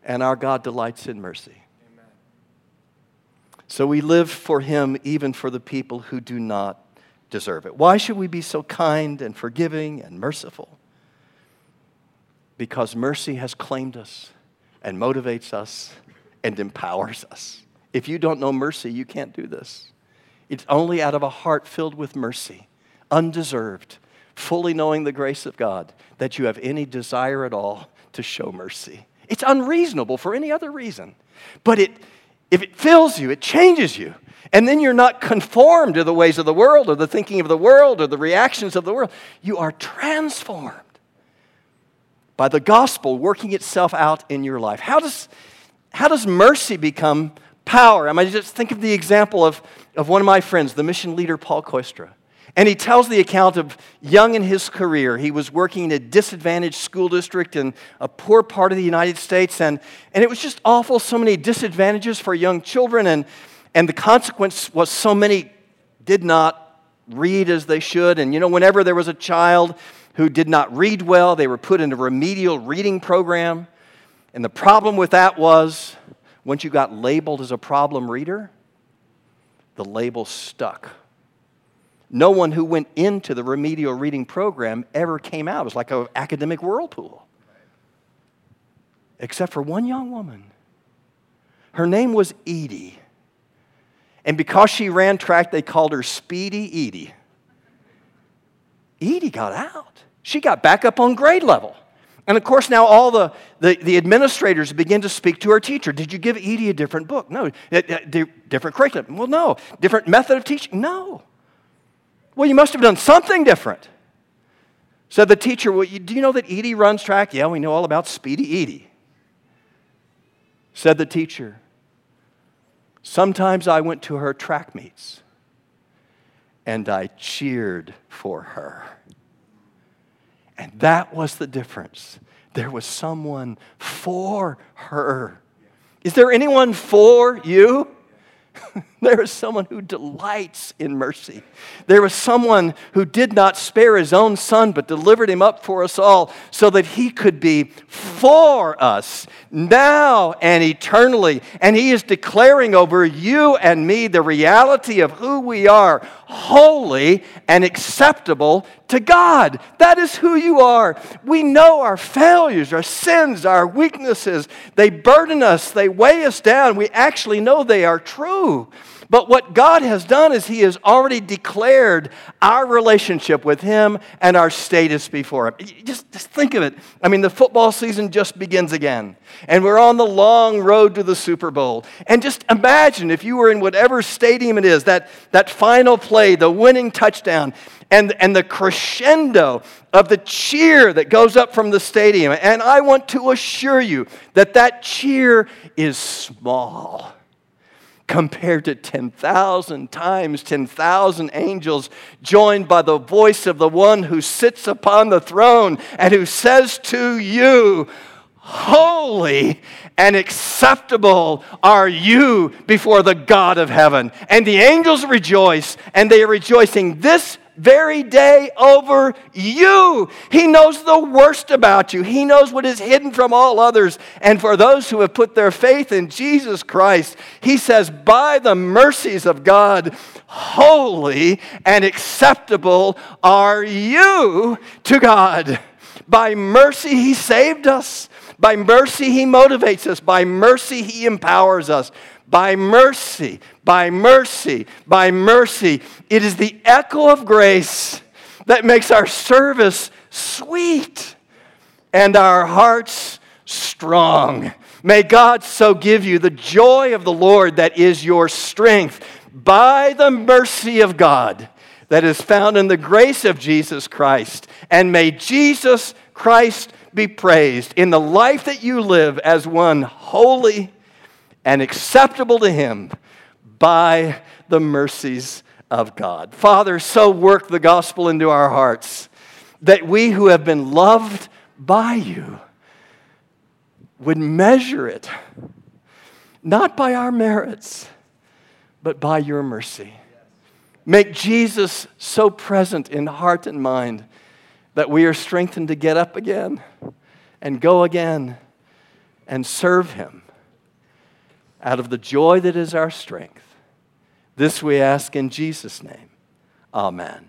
And 0.02 0.20
our 0.20 0.34
God 0.34 0.64
delights 0.64 1.06
in 1.06 1.20
mercy. 1.20 1.62
So 3.68 3.86
we 3.86 4.00
live 4.00 4.28
for 4.28 4.58
Him 4.58 4.96
even 5.04 5.32
for 5.32 5.50
the 5.50 5.60
people 5.60 6.00
who 6.00 6.20
do 6.20 6.40
not 6.40 6.84
deserve 7.30 7.64
it. 7.64 7.76
Why 7.76 7.96
should 7.96 8.16
we 8.16 8.26
be 8.26 8.42
so 8.42 8.64
kind 8.64 9.22
and 9.22 9.36
forgiving 9.36 10.02
and 10.02 10.18
merciful? 10.18 10.80
Because 12.56 12.96
mercy 12.96 13.36
has 13.36 13.54
claimed 13.54 13.96
us 13.96 14.30
and 14.82 14.98
motivates 14.98 15.54
us 15.54 15.92
and 16.42 16.58
empowers 16.58 17.24
us. 17.30 17.62
If 17.92 18.08
you 18.08 18.18
don't 18.18 18.40
know 18.40 18.52
mercy, 18.52 18.90
you 18.90 19.04
can't 19.04 19.32
do 19.32 19.46
this. 19.46 19.92
It's 20.48 20.64
only 20.68 21.02
out 21.02 21.14
of 21.14 21.22
a 21.22 21.28
heart 21.28 21.66
filled 21.66 21.94
with 21.94 22.16
mercy, 22.16 22.68
undeserved, 23.10 23.98
fully 24.34 24.72
knowing 24.74 25.04
the 25.04 25.12
grace 25.12 25.46
of 25.46 25.56
God, 25.56 25.92
that 26.18 26.38
you 26.38 26.46
have 26.46 26.58
any 26.58 26.84
desire 26.84 27.44
at 27.44 27.52
all 27.52 27.88
to 28.12 28.22
show 28.22 28.50
mercy. 28.52 29.06
It's 29.28 29.44
unreasonable 29.46 30.16
for 30.16 30.34
any 30.34 30.50
other 30.50 30.70
reason. 30.70 31.14
But 31.64 31.78
it, 31.78 31.92
if 32.50 32.62
it 32.62 32.76
fills 32.76 33.18
you, 33.18 33.30
it 33.30 33.40
changes 33.40 33.98
you. 33.98 34.14
And 34.52 34.66
then 34.66 34.80
you're 34.80 34.94
not 34.94 35.20
conformed 35.20 35.94
to 35.94 36.04
the 36.04 36.14
ways 36.14 36.38
of 36.38 36.46
the 36.46 36.54
world 36.54 36.88
or 36.88 36.94
the 36.94 37.06
thinking 37.06 37.40
of 37.40 37.48
the 37.48 37.56
world 37.56 38.00
or 38.00 38.06
the 38.06 38.16
reactions 38.16 38.76
of 38.76 38.84
the 38.84 38.94
world. 38.94 39.10
You 39.42 39.58
are 39.58 39.72
transformed 39.72 40.80
by 42.36 42.48
the 42.48 42.60
gospel 42.60 43.18
working 43.18 43.52
itself 43.52 43.92
out 43.92 44.24
in 44.30 44.44
your 44.44 44.58
life. 44.58 44.80
How 44.80 45.00
does, 45.00 45.28
how 45.92 46.08
does 46.08 46.26
mercy 46.26 46.78
become 46.78 47.32
power? 47.68 48.08
I 48.08 48.14
mean, 48.14 48.30
just 48.30 48.54
think 48.54 48.72
of 48.72 48.80
the 48.80 48.92
example 48.92 49.44
of, 49.44 49.62
of 49.94 50.08
one 50.08 50.22
of 50.22 50.26
my 50.26 50.40
friends, 50.40 50.72
the 50.72 50.82
mission 50.82 51.14
leader 51.14 51.36
Paul 51.36 51.62
Kooistra. 51.62 52.08
And 52.56 52.66
he 52.66 52.74
tells 52.74 53.10
the 53.10 53.20
account 53.20 53.58
of 53.58 53.76
young 54.00 54.34
in 54.34 54.42
his 54.42 54.70
career. 54.70 55.18
He 55.18 55.30
was 55.30 55.52
working 55.52 55.84
in 55.84 55.92
a 55.92 55.98
disadvantaged 55.98 56.76
school 56.76 57.10
district 57.10 57.56
in 57.56 57.74
a 58.00 58.08
poor 58.08 58.42
part 58.42 58.72
of 58.72 58.78
the 58.78 58.82
United 58.84 59.18
States, 59.18 59.60
and, 59.60 59.80
and 60.14 60.24
it 60.24 60.30
was 60.30 60.40
just 60.40 60.62
awful. 60.64 60.98
So 60.98 61.18
many 61.18 61.36
disadvantages 61.36 62.18
for 62.18 62.34
young 62.34 62.62
children, 62.62 63.06
and, 63.06 63.26
and 63.74 63.86
the 63.86 63.92
consequence 63.92 64.72
was 64.72 64.88
so 64.90 65.14
many 65.14 65.52
did 66.02 66.24
not 66.24 66.82
read 67.10 67.50
as 67.50 67.66
they 67.66 67.80
should. 67.80 68.18
And 68.18 68.32
you 68.32 68.40
know, 68.40 68.48
whenever 68.48 68.82
there 68.82 68.94
was 68.94 69.08
a 69.08 69.14
child 69.14 69.74
who 70.14 70.30
did 70.30 70.48
not 70.48 70.74
read 70.74 71.02
well, 71.02 71.36
they 71.36 71.46
were 71.46 71.58
put 71.58 71.82
in 71.82 71.92
a 71.92 71.96
remedial 71.96 72.58
reading 72.58 72.98
program. 72.98 73.66
And 74.32 74.42
the 74.42 74.48
problem 74.48 74.96
with 74.96 75.10
that 75.10 75.38
was 75.38 75.96
once 76.48 76.64
you 76.64 76.70
got 76.70 76.92
labeled 76.92 77.40
as 77.40 77.52
a 77.52 77.58
problem 77.58 78.10
reader, 78.10 78.50
the 79.76 79.84
label 79.84 80.24
stuck 80.24 80.90
no 82.10 82.30
one 82.30 82.52
who 82.52 82.64
went 82.64 82.88
into 82.96 83.34
the 83.34 83.44
remedial 83.44 83.92
reading 83.92 84.24
program 84.24 84.84
ever 84.94 85.18
came 85.18 85.46
out. 85.46 85.62
It 85.62 85.64
was 85.64 85.76
like 85.76 85.90
an 85.90 86.08
academic 86.16 86.62
whirlpool. 86.62 87.26
Except 89.18 89.52
for 89.52 89.60
one 89.60 89.84
young 89.86 90.10
woman. 90.10 90.44
Her 91.72 91.86
name 91.86 92.12
was 92.14 92.32
Edie. 92.46 92.98
And 94.24 94.36
because 94.36 94.70
she 94.70 94.88
ran 94.88 95.18
track, 95.18 95.50
they 95.50 95.62
called 95.62 95.92
her 95.92 96.02
Speedy 96.02 96.88
Edie. 96.88 97.12
Edie 99.00 99.30
got 99.30 99.52
out. 99.52 100.02
She 100.22 100.40
got 100.40 100.62
back 100.62 100.84
up 100.84 100.98
on 101.00 101.14
grade 101.14 101.42
level. 101.42 101.76
And 102.28 102.36
of 102.36 102.44
course, 102.44 102.68
now 102.68 102.84
all 102.84 103.10
the, 103.10 103.32
the, 103.58 103.76
the, 103.76 103.96
administrators 103.96 104.70
begin 104.74 105.00
to 105.00 105.08
speak 105.08 105.40
to 105.40 105.50
our 105.50 105.60
teacher. 105.60 105.92
Did 105.92 106.12
you 106.12 106.18
give 106.18 106.36
Edie 106.36 106.68
a 106.68 106.74
different 106.74 107.08
book? 107.08 107.30
No. 107.30 107.46
Eh, 107.72 107.82
eh, 107.88 108.24
different 108.48 108.76
curriculum? 108.76 109.16
Well, 109.16 109.28
no. 109.28 109.56
Different 109.80 110.06
method 110.06 110.36
of 110.36 110.44
teaching? 110.44 110.78
No. 110.78 111.22
Well, 112.36 112.46
you 112.46 112.54
must 112.54 112.74
have 112.74 112.82
done 112.82 112.96
something 112.96 113.44
different. 113.44 113.88
Said 115.08 115.28
the 115.28 115.36
teacher, 115.36 115.72
well, 115.72 115.86
do 115.86 116.14
you 116.14 116.20
know 116.20 116.32
that 116.32 116.44
Edie 116.44 116.74
runs 116.74 117.02
track? 117.02 117.32
Yeah, 117.32 117.46
we 117.46 117.60
know 117.60 117.72
all 117.72 117.86
about 117.86 118.06
Speedy 118.06 118.62
Edie. 118.62 118.90
Said 120.74 120.98
the 120.98 121.06
teacher, 121.06 121.60
sometimes 123.02 123.66
I 123.66 123.80
went 123.80 124.02
to 124.02 124.16
her 124.16 124.34
track 124.34 124.74
meets 124.74 125.22
and 126.66 126.90
I 126.90 127.06
cheered 127.06 127.94
for 128.10 128.42
her. 128.42 128.84
And 130.58 130.72
that 130.80 131.14
was 131.14 131.36
the 131.36 131.46
difference. 131.46 132.18
There 132.54 132.70
was 132.70 132.84
someone 132.84 133.56
for 133.78 134.58
her. 134.74 135.40
Is 136.02 136.14
there 136.14 136.32
anyone 136.32 136.72
for 136.72 137.38
you? 137.38 137.88
there 139.02 139.20
is 139.20 139.30
someone 139.30 139.66
who 139.66 139.80
delights 139.80 140.74
in 140.78 140.96
mercy. 140.96 141.42
There 141.86 142.04
is 142.04 142.12
someone 142.12 142.74
who 142.92 143.04
did 143.04 143.32
not 143.32 143.56
spare 143.56 143.96
his 143.96 144.12
own 144.12 144.36
son, 144.36 144.72
but 144.72 144.88
delivered 144.88 145.30
him 145.30 145.40
up 145.40 145.64
for 145.64 145.84
us 145.84 145.98
all 145.98 146.32
so 146.50 146.68
that 146.70 146.84
he 146.84 147.10
could 147.10 147.38
be 147.38 147.64
for 147.64 148.82
us 148.82 149.26
now 149.50 150.32
and 150.42 150.64
eternally. 150.64 151.42
And 151.60 151.76
he 151.76 151.90
is 151.90 152.02
declaring 152.02 152.74
over 152.74 153.04
you 153.04 153.56
and 153.56 153.86
me 153.86 154.08
the 154.08 154.22
reality 154.22 155.00
of 155.00 155.12
who 155.12 155.40
we 155.40 155.68
are 155.68 156.06
holy 156.26 157.24
and 157.46 157.64
acceptable 157.64 158.66
to 158.88 159.00
God. 159.00 159.60
That 159.78 159.98
is 159.98 160.16
who 160.16 160.34
you 160.34 160.60
are. 160.60 161.00
We 161.24 161.42
know 161.42 161.80
our 161.80 161.96
failures, 161.96 162.72
our 162.72 162.82
sins, 162.82 163.46
our 163.46 163.66
weaknesses. 163.66 164.46
They 164.74 164.90
burden 164.90 165.42
us, 165.42 165.70
they 165.70 165.88
weigh 165.88 166.24
us 166.26 166.40
down. 166.40 166.76
We 166.76 166.88
actually 166.88 167.40
know 167.40 167.64
they 167.64 167.84
are 167.84 167.98
true. 167.98 168.68
But 169.10 169.28
what 169.28 169.54
God 169.54 169.82
has 169.82 170.04
done 170.04 170.32
is 170.32 170.46
He 170.46 170.60
has 170.60 170.76
already 170.84 171.20
declared 171.20 172.10
our 172.42 172.66
relationship 172.66 173.44
with 173.44 173.62
Him 173.62 173.98
and 174.20 174.36
our 174.36 174.50
status 174.50 175.08
before 175.08 175.48
Him. 175.48 175.54
Just, 175.84 176.10
just 176.12 176.28
think 176.28 176.54
of 176.54 176.62
it. 176.62 176.74
I 177.02 177.08
mean, 177.08 177.22
the 177.22 177.30
football 177.30 177.72
season 177.72 178.10
just 178.10 178.38
begins 178.38 178.72
again, 178.72 179.16
and 179.46 179.64
we're 179.64 179.78
on 179.78 179.96
the 179.96 180.06
long 180.06 180.60
road 180.60 180.94
to 180.96 181.02
the 181.02 181.16
Super 181.16 181.50
Bowl. 181.50 181.84
And 182.06 182.20
just 182.20 182.44
imagine 182.50 183.10
if 183.10 183.24
you 183.24 183.36
were 183.36 183.50
in 183.50 183.60
whatever 183.60 184.02
stadium 184.02 184.58
it 184.58 184.66
is, 184.66 184.84
that, 184.84 185.08
that 185.30 185.48
final 185.48 185.96
play, 185.96 186.36
the 186.36 186.50
winning 186.50 186.90
touchdown, 186.90 187.54
and, 187.90 188.12
and 188.20 188.36
the 188.36 188.42
crescendo 188.42 189.62
of 189.94 190.08
the 190.08 190.18
cheer 190.18 190.92
that 190.92 191.08
goes 191.08 191.36
up 191.36 191.54
from 191.54 191.70
the 191.70 191.80
stadium. 191.80 192.36
And 192.42 192.62
I 192.62 192.82
want 192.82 193.08
to 193.08 193.30
assure 193.30 193.80
you 193.80 194.06
that 194.34 194.52
that 194.52 194.82
cheer 194.82 195.48
is 195.78 195.96
small 195.96 197.14
compared 198.08 198.64
to 198.64 198.74
10,000 198.74 199.92
times 199.92 200.42
10,000 200.42 201.30
angels 201.32 201.90
joined 202.22 202.66
by 202.66 202.82
the 202.82 202.98
voice 202.98 203.46
of 203.46 203.58
the 203.58 203.68
one 203.68 204.02
who 204.02 204.20
sits 204.20 204.66
upon 204.66 205.10
the 205.10 205.20
throne 205.20 205.78
and 205.98 206.12
who 206.12 206.26
says 206.26 206.78
to 206.78 207.18
you, 207.18 207.86
Holy 208.38 209.60
and 209.98 210.16
acceptable 210.16 211.44
are 211.62 211.86
you 211.86 212.54
before 212.66 213.02
the 213.02 213.14
God 213.14 213.58
of 213.58 213.68
heaven. 213.68 214.10
And 214.30 214.46
the 214.46 214.56
angels 214.56 215.04
rejoice, 215.04 215.76
and 215.92 216.10
they 216.10 216.22
are 216.22 216.28
rejoicing 216.28 217.00
this 217.00 217.36
very 217.58 218.02
day 218.02 218.50
over 218.56 219.14
you. 219.32 220.08
He 220.30 220.46
knows 220.46 220.82
the 220.84 220.98
worst 220.98 221.50
about 221.50 221.92
you, 221.92 222.02
He 222.02 222.24
knows 222.24 222.52
what 222.52 222.64
is 222.64 222.78
hidden 222.78 223.12
from 223.12 223.32
all 223.32 223.60
others. 223.60 223.98
And 224.20 224.40
for 224.40 224.56
those 224.56 224.88
who 224.88 225.00
have 225.00 225.14
put 225.14 225.34
their 225.34 225.50
faith 225.50 225.92
in 225.92 226.08
Jesus 226.08 226.62
Christ, 226.62 227.16
He 227.40 227.56
says, 227.56 227.90
by 227.90 228.38
the 228.38 228.54
mercies 228.54 229.26
of 229.26 229.44
God, 229.44 229.94
holy 230.26 231.40
and 231.64 231.84
acceptable 231.84 232.96
are 233.22 233.64
you 233.64 234.58
to 234.84 235.00
God. 235.00 235.58
By 236.06 236.34
mercy, 236.34 236.90
He 236.90 237.14
saved 237.14 237.66
us. 237.66 238.08
By 238.38 238.56
mercy, 238.56 239.10
He 239.10 239.24
motivates 239.24 239.86
us. 239.86 240.00
By 240.00 240.24
mercy, 240.24 240.82
He 240.82 241.06
empowers 241.06 241.68
us. 241.68 241.90
By 242.26 242.56
mercy, 242.56 243.40
by 243.68 243.90
mercy, 243.90 244.66
by 244.86 245.10
mercy. 245.10 245.82
It 246.08 246.24
is 246.24 246.36
the 246.36 246.58
echo 246.64 247.10
of 247.10 247.26
grace 247.26 248.00
that 248.46 248.64
makes 248.64 248.90
our 248.90 249.06
service 249.06 249.90
sweet 250.08 251.14
and 251.92 252.16
our 252.16 252.46
hearts 252.46 253.20
strong. 253.44 254.54
May 254.82 255.02
God 255.02 255.44
so 255.44 255.74
give 255.74 256.02
you 256.06 256.18
the 256.18 256.30
joy 256.30 256.94
of 256.94 257.04
the 257.04 257.12
Lord 257.12 257.56
that 257.56 257.76
is 257.76 258.02
your 258.02 258.26
strength 258.30 259.04
by 259.34 259.92
the 259.92 260.10
mercy 260.10 260.80
of 260.80 260.96
God 260.96 261.50
that 261.90 262.04
is 262.04 262.22
found 262.22 262.56
in 262.56 262.68
the 262.68 262.78
grace 262.78 263.26
of 263.26 263.38
Jesus 263.38 263.86
Christ. 263.86 264.46
And 264.70 264.92
may 264.92 265.10
Jesus 265.10 265.92
Christ 266.14 266.72
be 266.94 267.06
praised 267.06 267.74
in 267.76 267.90
the 267.90 268.00
life 268.00 268.44
that 268.44 268.62
you 268.62 268.80
live 268.80 269.18
as 269.18 269.46
one 269.46 269.82
holy 269.82 270.72
and 271.44 271.60
acceptable 271.60 272.38
to 272.38 272.50
Him 272.50 272.92
by 273.58 274.20
the 274.48 274.60
mercies 274.60 275.42
of 275.70 275.96
God. 275.96 276.34
Father, 276.34 276.78
so 276.78 277.10
work 277.10 277.48
the 277.48 277.60
gospel 277.60 278.08
into 278.08 278.30
our 278.30 278.48
hearts 278.48 279.08
that 279.62 279.86
we 279.86 280.10
who 280.10 280.26
have 280.26 280.44
been 280.44 280.70
loved 280.70 281.28
by 281.58 281.94
you 281.94 282.40
would 283.98 284.18
measure 284.18 284.88
it 284.88 285.10
not 286.42 286.76
by 286.76 286.94
our 286.94 287.12
merits, 287.12 287.88
but 288.82 289.00
by 289.00 289.18
your 289.18 289.42
mercy. 289.42 289.94
Make 290.86 291.12
Jesus 291.12 291.86
so 291.98 292.30
present 292.30 292.88
in 292.88 293.06
heart 293.06 293.46
and 293.46 293.60
mind 293.60 294.04
that 294.74 294.88
we 294.88 295.04
are 295.04 295.12
strengthened 295.14 295.68
to 295.68 295.74
get 295.74 295.96
up 295.96 296.16
again 296.16 296.62
and 297.42 297.60
go 297.60 297.82
again 297.84 298.38
and 299.26 299.44
serve 299.44 299.92
Him 299.92 300.22
out 301.62 301.80
of 301.80 301.90
the 301.90 301.98
joy 301.98 302.40
that 302.40 302.56
is 302.56 302.74
our 302.74 302.90
strength. 302.90 303.47
This 304.38 304.62
we 304.62 304.80
ask 304.80 305.16
in 305.16 305.30
Jesus' 305.30 305.82
name. 305.82 306.10
Amen. 306.72 307.26